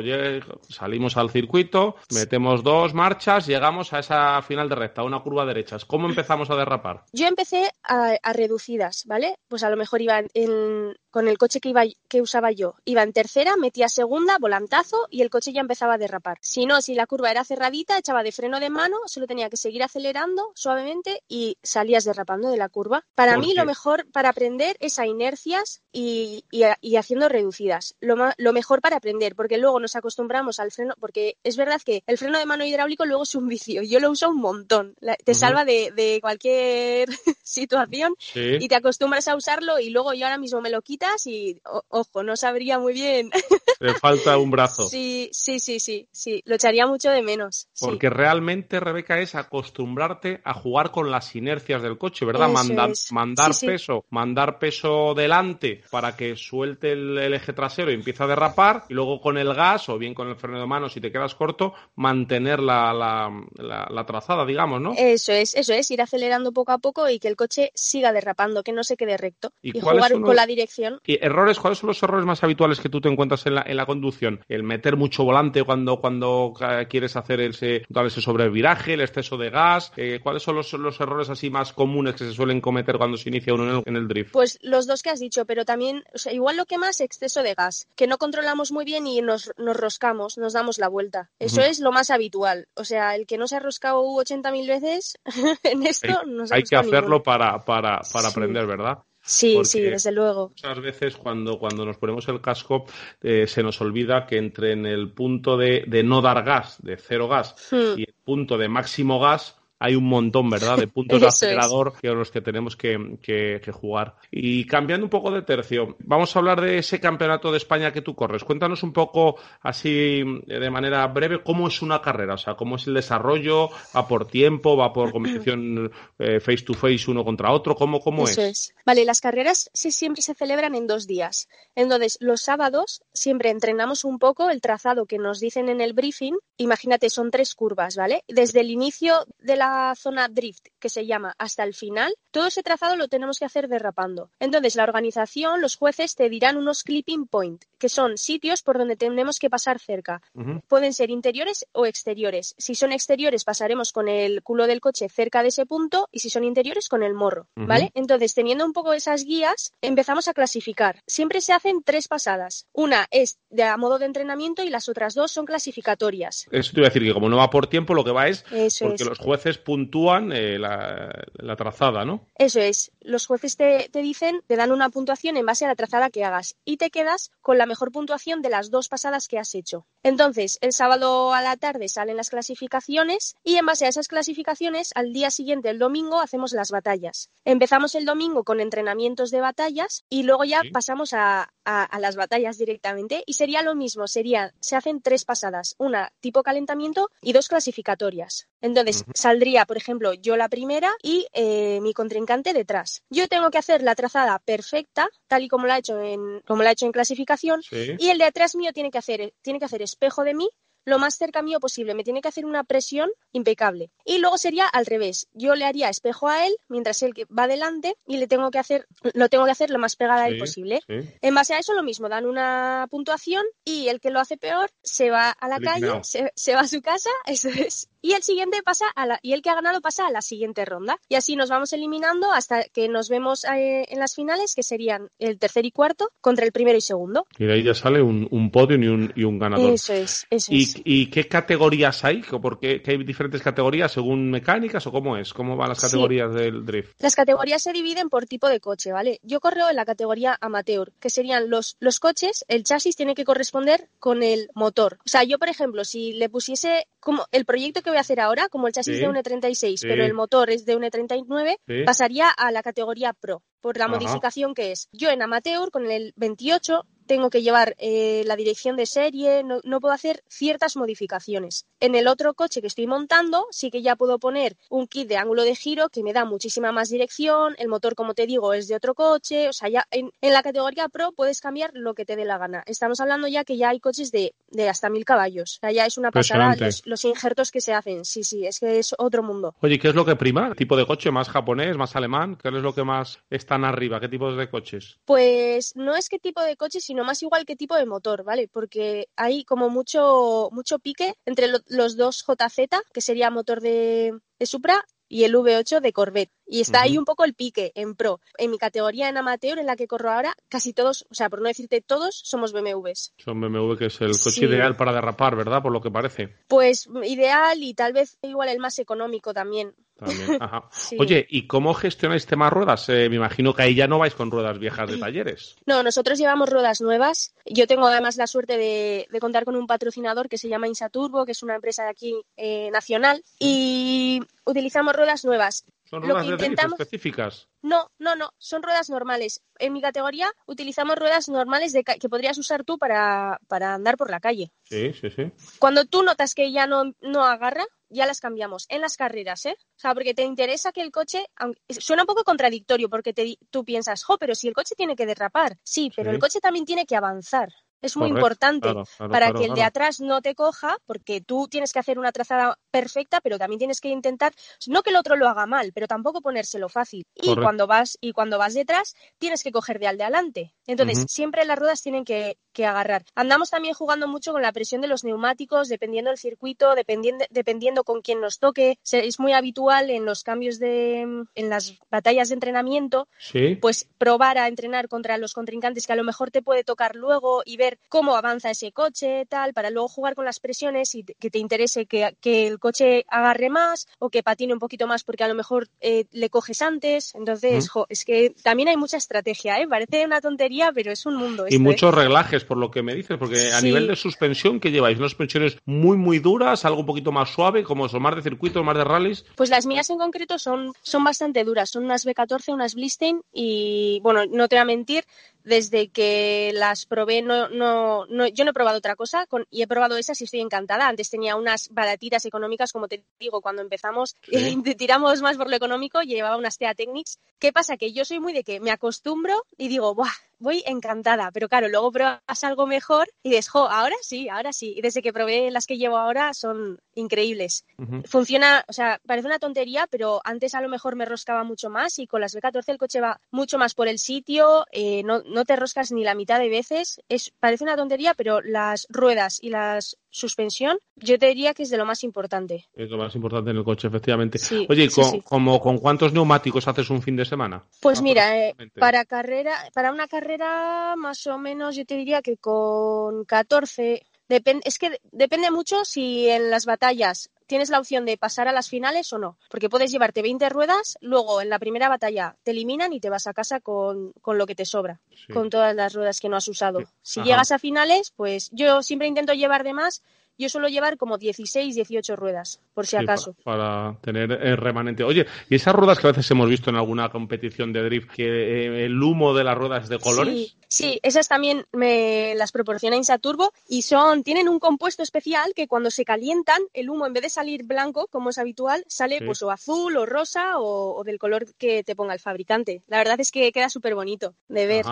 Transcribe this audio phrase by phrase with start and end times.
[0.67, 5.77] Salimos al circuito, metemos dos marchas, llegamos a esa final de recta, una curva derecha.
[5.85, 7.03] ¿Cómo empezamos a derrapar?
[7.13, 9.35] Yo empecé a, reducidas, ¿vale?
[9.47, 12.75] Pues a lo mejor iba en, con el coche que, iba, que usaba yo.
[12.85, 16.37] Iba en tercera, metía segunda, volantazo y el coche ya empezaba a derrapar.
[16.41, 19.57] Si no, si la curva era cerradita, echaba de freno de mano, solo tenía que
[19.57, 23.03] seguir acelerando suavemente y salías derrapando de la curva.
[23.15, 27.95] Para mí lo mejor para aprender es a inercias y, y, haciendo reducidas.
[27.99, 32.03] Lo, lo mejor para aprender, porque luego nos acostumbramos al freno, porque es verdad que
[32.05, 33.81] el freno de mano hidráulico luego es un vicio.
[33.81, 34.95] Yo lo uso un montón.
[35.25, 37.09] te salva de, de cualquier
[37.41, 41.61] situación y te acostumbras a usarlo y luego yo ahora mismo me lo quita y,
[41.89, 43.29] ojo, no sabría muy bien.
[43.79, 44.87] Le falta un brazo.
[44.87, 47.67] Sí, sí, sí, sí, sí, lo echaría mucho de menos.
[47.79, 52.49] Porque realmente, Rebeca, es acostumbrarte a jugar con las inercias del coche, ¿verdad?
[52.49, 58.27] mandar, mandar peso, mandar peso delante para que suelte el, eje trasero y empiece a
[58.27, 61.11] derrapar, y luego con el gas o bien con el freno de mano, si te
[61.11, 64.93] quedas corto, mantener la, la, trazada, digamos, ¿no?
[64.97, 68.63] Eso es, eso es, ir acelerando poco a poco y que el coche siga derrapando,
[68.63, 69.51] que no se quede recto.
[69.61, 71.59] Y, jugar con la dirección ¿Y errores?
[71.59, 74.41] ¿Cuáles son los errores más habituales que tú te encuentras en la, en la conducción?
[74.47, 76.53] El meter mucho volante cuando, cuando
[76.89, 79.91] quieres hacer ese, ese sobreviraje, el exceso de gas.
[79.95, 83.29] Eh, ¿Cuáles son los, los, errores así más comunes que se suelen cometer cuando se
[83.29, 84.31] inicia uno en el, drift?
[84.31, 87.43] Pues los dos que has dicho, pero también, o sea, igual lo que más, exceso
[87.43, 91.29] de gas, que no controlamos muy bien y nos, nos roscamos, nos damos la vuelta.
[91.39, 92.67] Eso es lo más habitual.
[92.75, 95.17] O sea, el que no se ha roscado 80.000 veces
[95.63, 98.99] en esto, no se Hay que hacerlo para, para, para aprender, ¿verdad?
[99.27, 100.49] Sí, sí, desde luego.
[100.49, 102.85] Muchas veces cuando, cuando nos ponemos el casco
[103.21, 106.95] eh, se nos olvida que entre en el punto de, de no dar gas, de
[106.95, 107.99] cero gas, hmm.
[107.99, 112.07] y el punto de máximo gas, hay un montón, ¿verdad?, de puntos de acelerador que
[112.09, 114.15] los que tenemos que, que, jugar.
[114.31, 118.01] Y cambiando un poco de tercio, vamos a hablar de ese campeonato de España que
[118.01, 118.43] tú corres.
[118.43, 122.87] Cuéntanos un poco, así de manera breve, cómo es una carrera, o sea, cómo es
[122.87, 127.75] el desarrollo, va por tiempo, va por competición eh, face to face uno contra otro,
[127.75, 128.73] cómo, cómo Eso es?
[128.85, 131.47] Vale, las carreras sí, siempre se celebran en dos días.
[131.75, 136.35] Entonces, los sábados siempre entrenamos un poco el trazado que nos dicen en el briefing.
[136.57, 138.23] Imagínate, son tres curvas, ¿vale?
[138.27, 142.63] Desde el inicio de la zona drift que se llama hasta el final, todo ese
[142.63, 144.29] trazado lo tenemos que hacer derrapando.
[144.39, 148.95] Entonces, la organización, los jueces te dirán unos clipping point, que son sitios por donde
[148.95, 150.21] tenemos que pasar cerca.
[150.67, 152.55] Pueden ser interiores o exteriores.
[152.57, 156.29] Si son exteriores, pasaremos con el culo del coche cerca de ese punto y si
[156.29, 157.91] son interiores, con el morro, ¿vale?
[157.93, 161.01] Entonces, teniendo un poco esas guías, empezamos a clasificar.
[161.07, 162.67] Siempre se hacen tres pasadas.
[162.73, 166.47] Una es de a modo de entrenamiento y las otras dos son clasificatorias.
[166.51, 168.43] Eso te iba a decir que como no va por tiempo, lo que va es
[168.79, 172.25] porque los jueces puntúan eh, la, trazada, ¿no?
[172.35, 172.91] Eso es.
[173.01, 176.23] los jueces te, te, dicen, te dan una puntuación en base a la trazada que
[176.23, 179.85] hagas y te quedas con la mejor puntuación de las dos pasadas que has hecho.
[180.03, 184.91] Entonces, el sábado a la tarde salen las clasificaciones y en base a esas clasificaciones,
[184.95, 187.29] al día siguiente, el domingo, hacemos las batallas.
[187.45, 190.69] Empezamos el domingo con entrenamientos de batallas y luego ya sí.
[190.69, 195.25] pasamos a, a, a, las batallas directamente y sería lo mismo, sería, se hacen tres
[195.25, 198.47] pasadas, una tipo calentamiento y dos clasificatorias.
[198.61, 199.15] Entonces, uh -huh.
[199.15, 203.03] saldría, por ejemplo, yo la primera y eh, mi contrincante detrás.
[203.09, 206.63] Yo tengo que hacer la trazada perfecta, tal y como la he hecho en, como
[206.63, 207.95] la he hecho en clasificación, sí.
[207.97, 210.49] y el de atrás mío tiene que hacer, tiene que hacer espejo de mí
[210.87, 211.93] lo más cerca mío posible.
[211.93, 213.91] Me tiene que hacer una presión impecable.
[214.05, 215.27] Y luego sería al revés.
[215.33, 218.87] Yo le haría espejo a él mientras él va adelante y le tengo que hacer,
[219.13, 220.79] lo tengo que hacer lo más pegada sí, a él posible.
[220.87, 221.09] Sí.
[221.21, 224.71] En base a eso lo mismo, dan una puntuación y el que lo hace peor
[224.81, 227.89] se va a la calle, se, se, va a su casa, eso es.
[228.01, 230.65] Y el siguiente pasa a la, y el que ha ganado pasa a la siguiente
[230.65, 230.99] ronda.
[231.09, 235.09] Y así nos vamos eliminando hasta que nos vemos eh, en las finales, que serían
[235.19, 237.27] el tercer y cuarto contra el primero y segundo.
[237.37, 239.73] Y de ahí ya sale un, un podio y un, y un ganador.
[239.73, 240.75] Eso es, eso y, es.
[240.83, 242.21] ¿Y qué categorías hay?
[242.41, 245.33] Porque hay diferentes categorías según mecánicas o cómo es?
[245.33, 246.39] ¿Cómo van las categorías sí.
[246.39, 246.93] del drift?
[246.99, 249.19] Las categorías se dividen por tipo de coche, ¿vale?
[249.23, 253.25] Yo corro en la categoría amateur, que serían los, los coches, el chasis tiene que
[253.25, 254.99] corresponder con el motor.
[255.05, 258.19] O sea, yo, por ejemplo, si le pusiese como el proyecto que voy a hacer
[258.19, 259.01] ahora, como el chasis sí.
[259.01, 259.87] de 1.36, sí.
[259.87, 261.83] pero el motor es de 1.39, sí.
[261.85, 263.95] pasaría a la categoría Pro por la Ajá.
[263.95, 264.89] modificación que es.
[264.91, 269.59] Yo en amateur, con el 28, tengo que llevar eh, la dirección de serie, no,
[269.63, 271.65] no, puedo hacer ciertas modificaciones.
[271.79, 275.17] En el otro coche que estoy montando, sí que ya puedo poner un kit de
[275.17, 278.67] ángulo de giro que me da muchísima más dirección, el motor, como te digo, es
[278.67, 282.05] de otro coche, o sea, ya en, en la categoría Pro puedes cambiar lo que
[282.05, 282.63] te dé la gana.
[282.65, 285.85] Estamos hablando ya que ya hay coches de, de hasta mil caballos, o sea, ya
[285.85, 289.23] es una pasada los, los, injertos que se hacen, sí, sí, es que es otro
[289.23, 289.55] mundo.
[289.61, 290.53] Oye, ¿qué es lo que prima?
[290.55, 292.37] ¿Tipo de coche más japonés, más alemán?
[292.41, 293.99] ¿Qué es lo que más están arriba?
[293.99, 294.97] ¿Qué tipos de coches?
[295.05, 298.47] Pues no es qué tipo de coche, sino más igual qué tipo de motor, ¿vale?
[298.47, 304.19] Porque hay como mucho, mucho pique entre lo, los dos JZ, que sería motor de,
[304.39, 306.31] de Supra, y el V8 de Corvette.
[306.45, 306.85] Y está uh -huh.
[306.85, 308.19] ahí un poco el pique en pro.
[308.37, 311.41] En mi categoría en amateur, en la que corro ahora, casi todos, o sea, por
[311.41, 313.13] no decirte todos, somos BMWs.
[313.17, 314.45] Son BMW, que es el coche sí.
[314.45, 315.61] ideal para derrapar, ¿verdad?
[315.61, 316.35] Por lo que parece.
[316.47, 319.73] Pues ideal y tal vez igual el más económico también.
[319.97, 320.69] También, ajá.
[320.71, 320.95] sí.
[320.99, 322.87] Oye, ¿y cómo gestionáis temas ruedas?
[322.89, 325.55] Eh, me imagino que ahí ya no vais con ruedas viejas de talleres.
[325.65, 327.33] No, nosotros llevamos ruedas nuevas.
[327.45, 331.25] Yo tengo además la suerte de, de contar con un patrocinador que se llama Insaturbo,
[331.25, 335.65] que es una empresa de aquí eh, nacional, y utilizamos ruedas nuevas.
[335.89, 336.79] ¿Son ruedas Lo que intentamos...
[336.79, 337.47] específicas?
[337.61, 339.41] No, no, no, son ruedas normales.
[339.57, 344.11] En mi categoría utilizamos ruedas normales de que podrías usar tú para, para andar por
[344.11, 344.51] la calle.
[344.63, 345.31] Sí, sí, sí.
[345.59, 349.55] Cuando tú notas que ya no, no agarra, ya las cambiamos en las carreras, ¿eh?
[349.59, 353.37] O sea, porque te interesa que el coche, aunque, suena un poco contradictorio porque te,
[353.49, 356.15] tú piensas, jo, pero si el coche tiene que derrapar, sí, pero sí.
[356.15, 357.53] el coche también tiene que avanzar.
[357.81, 360.77] Es muy Correcto, importante claro, claro, para claro, que el de atrás no te coja,
[360.85, 364.33] porque tú tienes que hacer una trazada perfecta, pero también tienes que intentar,
[364.67, 367.05] no que el otro lo haga mal, pero tampoco ponérselo fácil.
[367.15, 370.53] Y cuando vas y cuando vas detrás, tienes que coger de al de adelante.
[370.65, 371.07] Entonces, uh -huh.
[371.07, 373.03] siempre las ruedas tienen que, que, agarrar.
[373.15, 377.83] Andamos también jugando mucho con la presión de los neumáticos, dependiendo del circuito, dependiendo, dependiendo
[377.83, 378.79] con quién nos toque.
[378.91, 381.01] Es muy habitual en los cambios de,
[381.35, 383.55] en las batallas de entrenamiento, ¿Sí?
[383.55, 387.41] pues probar a entrenar contra los contrincantes que a lo mejor te puede tocar luego
[387.45, 391.03] y ver ver cómo avanza ese coche, tal, para luego jugar con las presiones y
[391.03, 395.03] que te interese que, que el coche agarre más o que patine un poquito más
[395.03, 397.13] porque a lo mejor eh, le coges antes.
[397.15, 399.67] Entonces, jo, es que también hay mucha estrategia, ¿eh?
[399.67, 401.45] Parece una tontería, pero es un mundo.
[401.47, 401.97] Y esto, muchos ¿eh?
[401.97, 403.51] reglajes, por lo que me dices, porque sí.
[403.53, 404.97] a nivel de suspensión, ¿qué lleváis?
[404.97, 408.63] ¿Unas suspensiones muy, muy duras, algo un poquito más suave, como son más de circuitos,
[408.63, 409.25] más de rallies?
[409.35, 413.99] Pues las mías en concreto son, son bastante duras, son unas B14, unas Blistein y,
[414.01, 415.03] bueno, no te voy a mentir,
[415.47, 419.61] desde que las probé, no, no, no, yo no he probado otra cosa con, y
[419.61, 420.87] he probado esas y estoy encantada.
[420.87, 424.61] Antes tenía unas baratitas económicas, como te digo, cuando empezamos, sí.
[424.77, 427.19] tiramos más por lo económico, llevaba unas TEA Technics.
[427.39, 427.77] ¿Qué pasa?
[427.77, 430.11] Que yo soy muy de que me acostumbro y digo, ¡buah!
[430.39, 434.73] Voy encantada, pero claro, luego pruebas algo mejor y dices, jo, ahora sí, ahora sí.
[434.77, 437.65] Y desde que probé las que llevo ahora son increíbles.
[437.77, 438.07] Uh -huh.
[438.07, 441.99] Funciona, o sea, parece una tontería, pero antes a lo mejor me roscaba mucho más
[441.99, 445.45] y con las B14 el coche va mucho más por el sitio, eh, no, no
[445.45, 447.01] te roscas ni la mitad de veces.
[447.09, 451.69] Es, parece una tontería, pero las ruedas y las suspensión, yo te diría que es
[451.69, 452.65] de lo más importante.
[452.73, 454.39] Es lo más importante en el coche, efectivamente.
[454.39, 455.21] Sí, Oye, sí, con, sí.
[455.21, 457.63] Como, ¿con cuántos neumáticos haces un fin de semana?
[457.81, 462.37] Pues mira, eh, para carrera, para una carrera más o menos yo te diría que
[462.37, 468.17] con 14, Depende, es que depende mucho si en las batallas tienes la opción de
[468.17, 471.89] pasar a las finales o no, porque puedes llevarte 20 ruedas, luego en la primera
[471.89, 474.99] batalla te eliminan y te vas a casa con, con lo que te sobra,
[475.33, 476.81] con todas las ruedas que no has usado.
[477.01, 480.03] Si llegas a finales, pues yo siempre intento llevar de más
[480.37, 483.35] yo suelo llevar como 16, 18 ruedas, por si acaso.
[483.43, 485.03] para, tener el remanente.
[485.03, 488.25] Oye, ¿y esas ruedas que a veces hemos visto en alguna competición de drift, que
[488.25, 490.57] eh, el humo de las ruedas de colores?
[490.69, 495.89] Sí, esas también me las proporciona Insaturbo y son, tienen un compuesto especial que cuando
[495.89, 499.51] se calientan, el humo en vez de salir blanco, como es habitual, sale pues o
[499.51, 502.83] azul o rosa o, del color que te ponga el fabricante.
[502.87, 504.85] La verdad es que queda súper bonito de ver.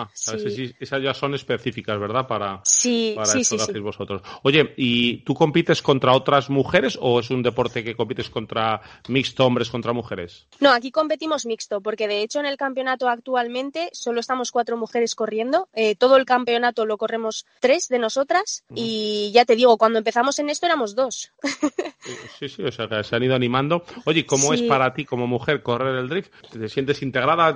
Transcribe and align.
esas 0.80 1.02
ya 1.02 1.14
son 1.14 1.34
específicas, 1.34 1.98
¿verdad? 2.00 2.26
Para, 2.26 2.60
sí, 2.64 3.12
para 3.14 3.26
sí, 3.26 3.40
eso 3.40 3.66
que 3.72 3.78
vosotros. 3.78 4.22
Oye, 4.42 4.74
¿y 4.76 5.18
tú 5.24 5.34
compites 5.36 5.82
contra 5.82 6.12
otras 6.12 6.50
mujeres 6.50 6.98
o 7.00 7.20
es 7.20 7.30
un 7.30 7.42
deporte 7.42 7.84
que 7.84 7.94
compites 7.94 8.30
contra 8.30 8.80
mixto, 9.08 9.46
hombres 9.46 9.70
contra 9.70 9.92
mujeres? 9.92 10.46
No, 10.60 10.70
aquí 10.70 10.90
competimos 10.90 11.46
mixto, 11.46 11.80
porque 11.80 12.08
de 12.08 12.22
hecho 12.22 12.40
en 12.40 12.46
el 12.46 12.56
campeonato 12.56 13.08
actualmente 13.08 13.88
solo 13.92 14.20
estamos 14.20 14.50
cuatro 14.50 14.76
mujeres 14.76 15.14
corriendo 15.14 15.36
eh, 15.74 15.94
todo 15.94 16.16
el 16.16 16.24
campeonato 16.24 16.86
lo 16.86 16.96
corremos 16.96 17.46
tres 17.60 17.88
de 17.88 17.98
nosotras 17.98 18.64
y 18.74 19.30
ya 19.32 19.44
te 19.44 19.56
digo, 19.56 19.76
cuando 19.76 19.98
empezamos 19.98 20.38
en 20.38 20.50
esto 20.50 20.66
éramos 20.66 20.94
dos. 20.94 21.32
sí, 22.38 22.48
sí, 22.48 22.62
o 22.62 22.72
sea, 22.72 22.88
que 22.88 23.02
se 23.04 23.16
han 23.16 23.22
ido 23.22 23.34
animando. 23.34 23.84
Oye, 24.04 24.24
¿cómo 24.26 24.54
es 24.54 24.62
para 24.62 24.94
ti 24.94 25.04
como 25.04 25.26
mujer 25.26 25.62
correr 25.62 25.96
el 25.96 26.08
drift? 26.08 26.32
¿Te 26.50 26.68
sientes 26.68 27.02
integrada? 27.02 27.54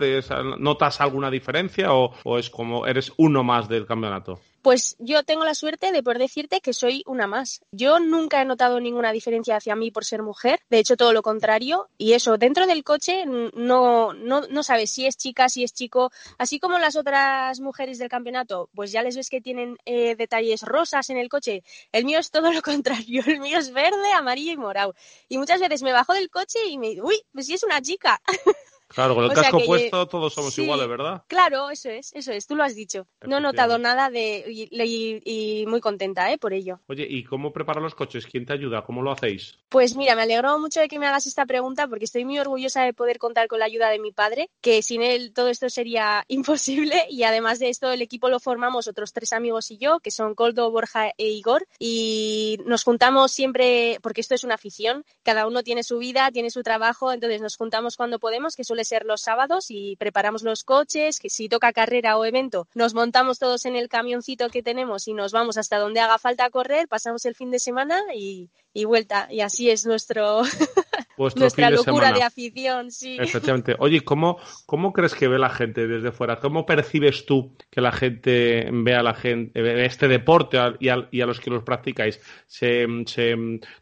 ¿Notas 0.59 1.01
alguna 1.01 1.31
diferencia 1.31 1.93
o 1.93 2.39
es 2.39 2.51
como 2.51 2.87
eres 2.87 3.13
uno 3.17 3.43
más 3.43 3.69
del 3.69 3.87
campeonato? 3.87 4.41
Pues 4.63 4.97
yo 4.99 5.23
tengo 5.23 5.45
la 5.45 5.55
suerte 5.55 5.91
de 5.91 6.03
poder 6.03 6.19
decirte 6.19 6.61
que 6.61 6.73
soy 6.73 7.03
una 7.07 7.27
más. 7.27 7.63
Yo 7.73 7.99
nunca 7.99 8.43
he 8.43 8.45
notado 8.45 8.79
ninguna 8.79 9.13
diferencia 9.13 9.57
hacia 9.57 9.77
mí 9.77 9.91
por 9.91 10.05
ser 10.05 10.23
mujer, 10.23 10.61
de 10.69 10.79
hecho 10.79 10.97
todo 10.97 11.13
lo 11.13 11.23
contrario, 11.23 11.89
y 11.97 12.13
eso, 12.13 12.37
dentro 12.37 12.67
del 12.67 12.85
coche 12.85 13.25
no, 13.27 14.13
no, 14.13 14.43
no 14.43 14.63
sabes 14.63 14.91
si 14.91 15.07
es 15.07 15.17
chica, 15.17 15.49
si 15.49 15.65
es 15.65 15.73
chico, 15.73 16.11
así 16.39 16.59
como 16.59 16.79
las 16.79 16.97
otras 16.97 17.61
mujeres 17.61 17.99
del 17.99 18.09
campeonato, 18.09 18.69
pues 18.75 18.93
ya 18.93 19.03
les 19.03 19.17
ves 19.17 19.31
que 19.31 19.41
tienen 19.41 19.79
eh, 19.87 20.15
detalles 20.17 20.63
rosas 20.63 21.09
en 21.11 21.17
el 21.17 21.29
coche, 21.29 21.63
el 21.93 22.05
mío 22.05 22.19
es 22.19 22.31
todo 22.31 22.53
lo 22.53 22.63
contrario, 22.63 23.23
el 23.27 23.41
mío 23.41 23.59
es 23.59 23.73
verde, 23.73 24.13
amarillo 24.13 24.53
y 24.53 24.57
morado. 24.57 24.95
Y 25.29 25.39
muchas 25.39 25.61
veces 25.61 25.83
me 25.83 25.93
bajo 25.93 26.13
del 26.13 26.31
coche 26.31 26.59
y 26.69 26.79
me 26.79 26.89
digo, 26.89 27.09
uy, 27.09 27.23
pues 27.33 27.47
si 27.47 27.55
es 27.55 27.63
una 27.63 27.81
chica. 27.81 28.21
Claro, 28.95 29.15
con 29.15 29.25
el 29.25 29.33
casco 29.33 29.61
puesto 29.65 30.07
todos 30.09 30.35
somos 30.35 30.57
iguales, 30.59 30.89
¿verdad? 30.89 31.23
Claro, 31.29 31.71
eso 31.71 31.91
es, 31.91 32.13
eso 32.13 32.33
es, 32.33 32.47
tú 32.47 32.57
lo 32.57 32.65
has 32.65 32.75
dicho. 32.75 33.07
No 33.23 33.39
he 33.39 33.41
notado 33.41 33.79
nada 33.79 34.11
de 34.11 34.45
y, 34.49 35.65
muy 35.67 35.81
contenta, 35.81 36.33
¿eh? 36.33 36.39
Por 36.39 36.53
ello. 36.53 36.81
Oye, 36.89 37.07
¿y 37.09 37.23
cómo 37.23 37.53
preparar 37.53 37.83
los 37.83 37.95
coches? 37.95 38.27
¿Quién 38.27 38.45
te 38.45 38.53
ayuda? 38.53 38.83
¿Cómo 38.83 39.03
lo 39.03 39.13
hacéis? 39.13 39.59
Pues 39.69 39.97
mira, 39.97 40.17
me 40.17 40.23
alegro 40.23 40.59
mucho 40.59 40.81
de 40.81 40.89
que 40.89 40.99
me 40.99 41.07
hagas 41.07 41.27
esta 41.27 41.47
pregunta 41.47 41.87
porque 41.87 42.05
estoy 42.05 42.25
muy 42.25 42.39
orgullosa 42.41 42.83
de 42.83 42.93
poder 42.93 43.19
contar 43.19 43.47
con 43.47 43.61
la 43.61 43.67
ayuda 43.67 43.91
de 43.91 44.01
mi 44.01 44.11
padre, 44.11 44.51
que 44.61 44.83
sin 44.83 45.03
él 45.03 45.33
todo 45.33 45.49
esto 45.49 45.71
sería 45.71 46.25
imposible 46.29 47.07
y 47.09 47.23
además 47.23 47.61
de 47.61 47.69
esto 47.69 47.93
el 47.93 48.03
equipo 48.03 48.29
lo 48.29 48.41
formamos 48.41 48.89
otros 48.89 49.13
tres 49.13 49.33
amigos 49.33 49.71
y 49.71 49.79
yo, 49.79 50.01
que 50.01 50.11
son 50.11 50.35
Coldo, 50.35 50.71
Borja 50.71 51.11
e 51.17 51.29
Igor 51.29 51.67
y 51.79 52.59
nos 52.67 52.83
juntamos 52.83 53.31
siempre, 53.31 53.99
porque 54.03 54.21
esto 54.21 54.35
es 54.35 54.43
una 54.43 54.55
afición, 54.55 55.05
cada 55.23 55.47
uno 55.47 55.63
tiene 55.63 55.85
su 55.85 55.99
vida, 55.99 56.31
tiene 56.33 56.51
su 56.51 56.63
trabajo, 56.63 57.13
entonces 57.13 57.41
nos 57.41 57.57
juntamos 57.57 57.97
cuando 57.97 58.19
podemos, 58.19 58.57
que 58.57 58.65
suele 58.65 58.80
ser 58.85 59.05
los 59.05 59.23
sábados 59.23 59.67
y 59.69 59.97
preparamos 59.97 60.43
los 60.43 60.65
coches, 60.65 61.19
que 61.19 61.31
si 61.31 61.49
toca 61.49 61.73
carrera 61.73 62.17
o 62.17 62.25
evento, 62.25 62.69
nos 62.75 62.95
montamos 62.95 63.39
todos 63.39 63.65
en 63.67 63.77
el 63.77 63.89
camioncito 63.89 64.49
que 64.51 64.63
tenemos 64.63 65.09
y 65.09 65.15
nos 65.15 65.33
vamos 65.33 65.57
hasta 65.57 65.79
donde 65.79 66.01
haga 66.01 66.19
falta 66.19 66.51
correr, 66.51 66.89
pasamos 66.89 67.25
el 67.25 67.35
fin 67.35 67.51
de 67.51 67.59
semana 67.59 68.01
y, 68.15 68.51
y 68.73 68.85
vuelta. 68.85 69.29
Y 69.31 69.41
así 69.41 69.71
es 69.71 69.87
nuestro 69.87 70.43
nuestra 71.37 71.71
locura 71.71 72.13
de, 72.13 72.23
afición, 72.23 72.91
sí. 72.91 73.17
Efectivamente. 73.21 73.77
Oye, 73.79 74.01
¿cómo, 74.03 74.39
¿cómo 74.67 74.93
crees 74.93 75.15
que 75.15 75.29
ve 75.29 75.39
la 75.39 75.51
gente 75.51 75.87
desde 75.87 76.13
fuera? 76.13 76.41
¿Cómo 76.41 76.67
percibes 76.67 77.27
tú 77.27 77.55
que 77.71 77.81
la 77.81 77.93
gente 77.93 78.69
ve 78.73 78.95
a 78.95 79.03
la 79.03 79.15
gente, 79.15 79.85
este 79.85 80.09
deporte 80.09 80.59
y 80.79 80.89
a, 80.89 81.09
y 81.11 81.21
a 81.21 81.27
los 81.27 81.41
que 81.41 81.51
los 81.51 81.63
practicáis? 81.63 82.21
¿Se, 82.47 82.87
¿Se, 83.07 83.37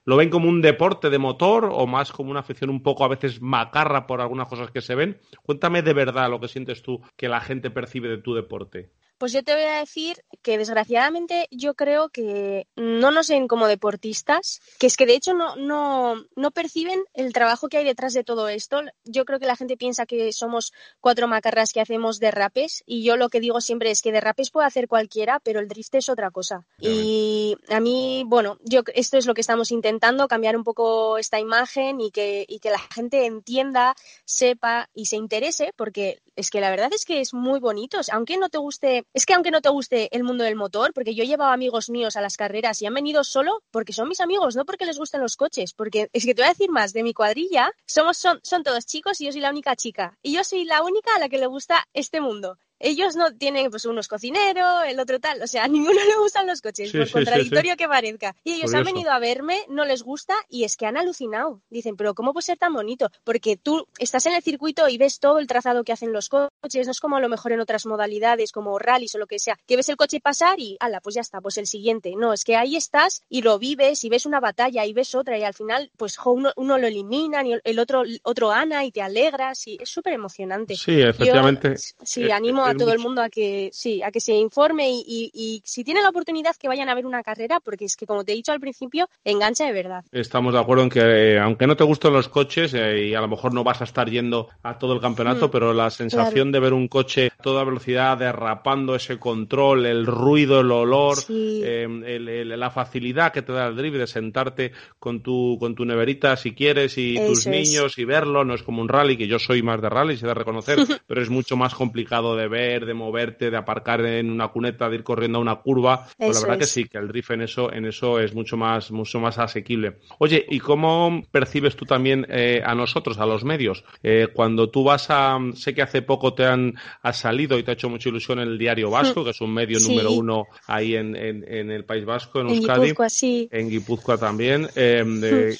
lo 0.04 0.16
ven 0.16 0.30
como 0.30 0.48
un 0.48 0.60
deporte 0.60 1.10
de 1.10 1.18
motor 1.18 1.68
o 1.72 1.86
más 1.86 2.12
como 2.12 2.30
una 2.30 2.40
afición 2.40 2.70
un 2.70 2.82
poco 2.82 3.04
a 3.04 3.08
veces 3.08 3.40
macarra 3.40 4.06
por 4.06 4.20
algunas 4.20 4.48
cosas 4.48 4.70
que 4.70 4.80
se 4.80 4.94
ven? 4.94 5.18
Cuéntame 5.42 5.82
de 5.82 5.92
verdad 5.92 6.30
lo 6.30 6.40
que 6.40 6.48
sientes 6.48 6.82
tú 6.82 7.00
que 7.16 7.28
la 7.28 7.40
gente 7.40 7.70
percibe 7.70 8.08
de 8.08 8.18
tu 8.18 8.34
deporte. 8.34 8.90
Pues 9.18 9.32
yo 9.32 9.42
te 9.42 9.54
voy 9.54 9.64
a 9.64 9.80
decir 9.80 10.24
que 10.42 10.58
desgraciadamente 10.58 11.48
yo 11.50 11.74
creo 11.74 12.08
que 12.08 12.66
no 12.76 13.10
nos 13.10 13.28
ven 13.28 13.48
como 13.48 13.66
deportistas, 13.66 14.60
que 14.78 14.86
es 14.86 14.96
que 14.96 15.06
de 15.06 15.14
hecho 15.14 15.34
no, 15.34 15.56
no, 15.56 16.14
no 16.36 16.50
perciben 16.52 17.02
el 17.14 17.32
trabajo 17.32 17.68
que 17.68 17.78
hay 17.78 17.84
detrás 17.84 18.12
de 18.12 18.24
todo 18.24 18.48
esto. 18.48 18.80
Yo 19.04 19.24
creo 19.24 19.38
que 19.38 19.46
la 19.46 19.56
gente 19.56 19.76
piensa 19.76 20.06
que 20.06 20.32
somos 20.32 20.72
cuatro 21.00 21.26
macarras 21.26 21.72
que 21.72 21.80
hacemos 21.80 22.20
derrapes 22.20 22.82
y 22.86 23.02
yo 23.02 23.16
lo 23.16 23.28
que 23.28 23.40
digo 23.40 23.60
siempre 23.60 23.90
es 23.90 24.02
que 24.02 24.12
derrapes 24.12 24.50
puede 24.50 24.66
hacer 24.66 24.88
cualquiera, 24.88 25.40
pero 25.40 25.60
el 25.60 25.68
drift 25.68 25.96
es 25.96 26.08
otra 26.08 26.30
cosa. 26.30 26.64
Y 26.78 27.56
a 27.68 27.80
mí, 27.80 28.24
bueno, 28.26 28.58
yo 28.62 28.82
esto 28.94 29.18
es 29.18 29.26
lo 29.26 29.34
que 29.34 29.40
estamos 29.40 29.72
intentando, 29.72 30.28
cambiar 30.28 30.56
un 30.56 30.64
poco 30.64 31.18
esta 31.18 31.40
imagen 31.40 32.00
y 32.00 32.10
que, 32.10 32.44
y 32.48 32.60
que 32.60 32.70
la 32.70 32.78
gente 32.78 33.26
entienda, 33.26 33.96
sepa 34.24 34.88
y 34.94 35.06
se 35.06 35.16
interese, 35.16 35.72
porque 35.76 36.20
es 36.36 36.50
que 36.50 36.60
la 36.60 36.70
verdad 36.70 36.92
es 36.92 37.04
que 37.04 37.20
es 37.20 37.34
muy 37.34 37.58
bonito. 37.58 37.98
Aunque 38.12 38.36
no 38.36 38.48
te 38.48 38.58
guste 38.58 39.04
es 39.14 39.26
que 39.26 39.34
aunque 39.34 39.50
no 39.50 39.60
te 39.60 39.68
guste 39.68 40.14
el 40.14 40.24
mundo 40.24 40.44
del 40.44 40.56
motor, 40.56 40.92
porque 40.92 41.14
yo 41.14 41.24
he 41.24 41.26
llevado 41.26 41.50
amigos 41.50 41.90
míos 41.90 42.16
a 42.16 42.20
las 42.20 42.36
carreras 42.36 42.80
y 42.82 42.86
han 42.86 42.94
venido 42.94 43.24
solo 43.24 43.62
porque 43.70 43.92
son 43.92 44.08
mis 44.08 44.20
amigos, 44.20 44.56
no 44.56 44.64
porque 44.64 44.86
les 44.86 44.98
gusten 44.98 45.20
los 45.20 45.36
coches, 45.36 45.72
porque 45.72 46.08
es 46.12 46.24
que 46.24 46.34
te 46.34 46.42
voy 46.42 46.46
a 46.46 46.52
decir 46.52 46.70
más, 46.70 46.92
de 46.92 47.02
mi 47.02 47.14
cuadrilla 47.14 47.72
somos 47.86 48.16
son, 48.18 48.40
son 48.42 48.62
todos 48.62 48.86
chicos 48.86 49.20
y 49.20 49.26
yo 49.26 49.32
soy 49.32 49.40
la 49.40 49.50
única 49.50 49.76
chica. 49.76 50.16
Y 50.22 50.32
yo 50.32 50.44
soy 50.44 50.64
la 50.64 50.82
única 50.82 51.14
a 51.14 51.18
la 51.18 51.28
que 51.28 51.38
le 51.38 51.46
gusta 51.46 51.86
este 51.92 52.20
mundo 52.20 52.58
ellos 52.80 53.16
no 53.16 53.34
tienen 53.34 53.70
pues 53.70 53.84
unos 53.84 54.08
cocineros, 54.08 54.84
el 54.86 55.00
otro 55.00 55.20
tal, 55.20 55.42
o 55.42 55.46
sea, 55.46 55.64
a 55.64 55.68
ninguno 55.68 56.00
le 56.04 56.16
gustan 56.18 56.46
los 56.46 56.60
coches, 56.60 56.92
por 56.92 57.10
contradictorio 57.10 57.76
que 57.76 57.88
parezca. 57.88 58.34
Y 58.44 58.54
ellos 58.54 58.74
han 58.74 58.84
venido 58.84 59.10
a 59.10 59.18
verme, 59.18 59.64
no 59.68 59.84
les 59.84 60.02
gusta 60.02 60.34
y 60.48 60.64
es 60.64 60.76
que 60.76 60.86
han 60.86 60.96
alucinado. 60.96 61.60
Dicen, 61.70 61.96
pero 61.96 62.14
¿cómo 62.14 62.32
puede 62.32 62.44
ser 62.44 62.58
tan 62.58 62.74
bonito? 62.74 63.10
Porque 63.24 63.56
tú 63.56 63.86
estás 63.98 64.26
en 64.26 64.34
el 64.34 64.42
circuito 64.42 64.88
y 64.88 64.98
ves 64.98 65.18
todo 65.20 65.38
el 65.38 65.46
trazado 65.46 65.84
que 65.84 65.92
hacen 65.92 66.12
los 66.12 66.28
coches, 66.28 66.86
no 66.86 66.92
es 66.92 67.00
como 67.00 67.16
a 67.16 67.20
lo 67.20 67.28
mejor 67.28 67.52
en 67.52 67.60
otras 67.60 67.86
modalidades 67.86 68.52
como 68.52 68.78
rallies 68.78 69.14
o 69.14 69.18
lo 69.18 69.26
que 69.26 69.38
sea, 69.38 69.58
que 69.66 69.76
ves 69.76 69.88
el 69.88 69.96
coche 69.96 70.20
pasar 70.20 70.60
y, 70.60 70.76
ala, 70.80 71.00
pues 71.00 71.14
ya 71.14 71.20
está, 71.20 71.40
pues 71.40 71.58
el 71.58 71.66
siguiente. 71.66 72.14
No, 72.16 72.32
es 72.32 72.44
que 72.44 72.56
ahí 72.56 72.76
estás 72.76 73.22
y 73.28 73.42
lo 73.42 73.58
vives 73.58 74.04
y 74.04 74.08
ves 74.08 74.26
una 74.26 74.40
batalla 74.40 74.84
y 74.84 74.92
ves 74.92 75.14
otra 75.14 75.38
y 75.38 75.44
al 75.44 75.54
final, 75.54 75.90
pues 75.96 76.18
uno, 76.24 76.52
lo 76.56 76.86
eliminan 76.86 77.46
y 77.46 77.54
el 77.62 77.78
otro, 77.78 78.02
otro 78.22 78.48
gana 78.48 78.84
y 78.84 78.92
te 78.92 79.02
alegras 79.02 79.66
y 79.66 79.78
es 79.80 79.88
súper 79.88 80.12
emocionante. 80.12 80.76
Sí, 80.76 81.00
efectivamente. 81.00 81.76
sí, 81.76 82.24
eh, 82.24 82.32
animo 82.32 82.67
a 82.68 82.74
todo 82.74 82.92
el 82.92 82.98
mundo 82.98 83.22
a 83.22 83.28
que 83.28 83.70
sí, 83.72 84.02
a 84.02 84.10
que 84.10 84.20
se 84.20 84.34
informe 84.34 84.90
y, 84.90 85.62
si 85.64 85.84
tiene 85.84 86.02
la 86.02 86.10
oportunidad 86.10 86.56
que 86.56 86.68
vayan 86.68 86.88
a 86.88 86.94
ver 86.94 87.06
una 87.06 87.22
carrera, 87.22 87.60
porque 87.60 87.84
es 87.84 87.96
que 87.96 88.06
como 88.06 88.24
te 88.24 88.32
he 88.32 88.34
dicho 88.34 88.52
al 88.52 88.60
principio, 88.60 89.08
engancha 89.24 89.66
de 89.66 89.72
verdad. 89.72 90.04
Estamos 90.12 90.52
de 90.52 90.60
acuerdo 90.60 90.84
en 90.84 90.90
que 90.90 91.00
eh, 91.00 91.38
aunque 91.38 91.66
no 91.66 91.76
te 91.76 91.84
gusten 91.84 92.12
los 92.12 92.28
coches 92.28 92.74
eh, 92.74 93.08
y 93.08 93.14
a 93.14 93.20
lo 93.20 93.28
mejor 93.28 93.54
no 93.54 93.64
vas 93.64 93.80
a 93.80 93.84
estar 93.84 94.08
yendo 94.08 94.48
a 94.62 94.78
todo 94.78 94.94
el 94.94 95.00
campeonato, 95.00 95.48
mm, 95.48 95.50
pero 95.50 95.72
la 95.72 95.90
sensación 95.90 96.52
de 96.52 96.60
ver 96.60 96.72
un 96.72 96.88
coche 96.88 97.30
a 97.38 97.42
toda 97.42 97.64
velocidad 97.64 98.18
derrapando 98.18 98.94
ese 98.94 99.18
control, 99.18 99.86
el 99.86 100.06
ruido, 100.06 100.60
el 100.60 100.70
olor, 100.70 101.18
eh, 101.28 102.44
la 102.44 102.70
facilidad 102.70 103.32
que 103.32 103.42
te 103.42 103.52
da 103.52 103.68
el 103.68 103.76
drift 103.76 103.96
de 103.96 104.06
sentarte 104.06 104.72
con 104.98 105.22
tu 105.22 105.56
con 105.58 105.74
tu 105.74 105.84
neverita 105.84 106.36
si 106.36 106.52
quieres 106.52 106.98
y 106.98 107.16
tus 107.16 107.46
niños 107.46 107.98
y 107.98 108.04
verlo, 108.04 108.44
no 108.44 108.54
es 108.54 108.62
como 108.62 108.82
un 108.82 108.88
rally 108.88 109.16
que 109.16 109.26
yo 109.26 109.38
soy 109.38 109.62
más 109.62 109.80
de 109.80 109.88
rally, 109.88 110.16
se 110.16 110.26
de 110.26 110.34
reconocer, 110.34 110.78
pero 111.06 111.22
es 111.22 111.30
mucho 111.30 111.56
más 111.56 111.74
complicado 111.74 112.36
de 112.36 112.48
ver 112.48 112.57
de 112.58 112.94
moverte, 112.94 113.50
de 113.50 113.56
aparcar 113.56 114.04
en 114.04 114.30
una 114.30 114.48
cuneta, 114.48 114.88
de 114.88 114.96
ir 114.96 115.04
corriendo 115.04 115.38
a 115.38 115.40
una 115.42 115.56
curva. 115.56 116.06
Pues 116.16 116.36
la 116.36 116.42
verdad 116.42 116.58
que 116.58 116.66
sí, 116.66 116.84
que 116.84 116.98
el 116.98 117.08
drift 117.08 117.30
en 117.30 117.42
eso, 117.42 117.72
en 117.72 117.86
eso 117.86 118.18
es 118.20 118.34
mucho 118.34 118.56
más, 118.56 118.90
mucho 118.90 119.20
más 119.20 119.38
asequible. 119.38 119.98
Oye, 120.18 120.44
¿y 120.48 120.58
cómo 120.58 121.22
percibes 121.30 121.76
tú 121.76 121.84
también 121.84 122.26
eh, 122.28 122.60
a 122.64 122.74
nosotros, 122.74 123.18
a 123.18 123.26
los 123.26 123.44
medios? 123.44 123.84
Eh, 124.02 124.28
cuando 124.32 124.70
tú 124.70 124.84
vas 124.84 125.06
a, 125.10 125.38
sé 125.54 125.74
que 125.74 125.82
hace 125.82 126.02
poco 126.02 126.34
te 126.34 126.44
han 126.44 126.74
salido 127.12 127.58
y 127.58 127.62
te 127.62 127.70
ha 127.70 127.74
hecho 127.74 127.88
mucha 127.88 128.08
ilusión 128.08 128.38
el 128.38 128.58
Diario 128.58 128.90
Vasco, 128.90 129.24
que 129.24 129.30
es 129.30 129.40
un 129.40 129.52
medio 129.52 129.78
número 129.80 130.12
uno 130.12 130.46
ahí 130.66 130.94
en, 130.94 131.14
en, 131.16 131.70
el 131.70 131.84
País 131.84 132.04
Vasco, 132.04 132.40
en 132.40 132.48
Euskadi. 132.48 132.78
En 132.78 132.82
Guipúzcoa, 132.82 133.08
sí. 133.08 133.48
En 133.50 133.68
Guipúzcoa 133.70 134.18
también. 134.18 134.68
Eh, 134.74 135.04
de, 135.06 135.58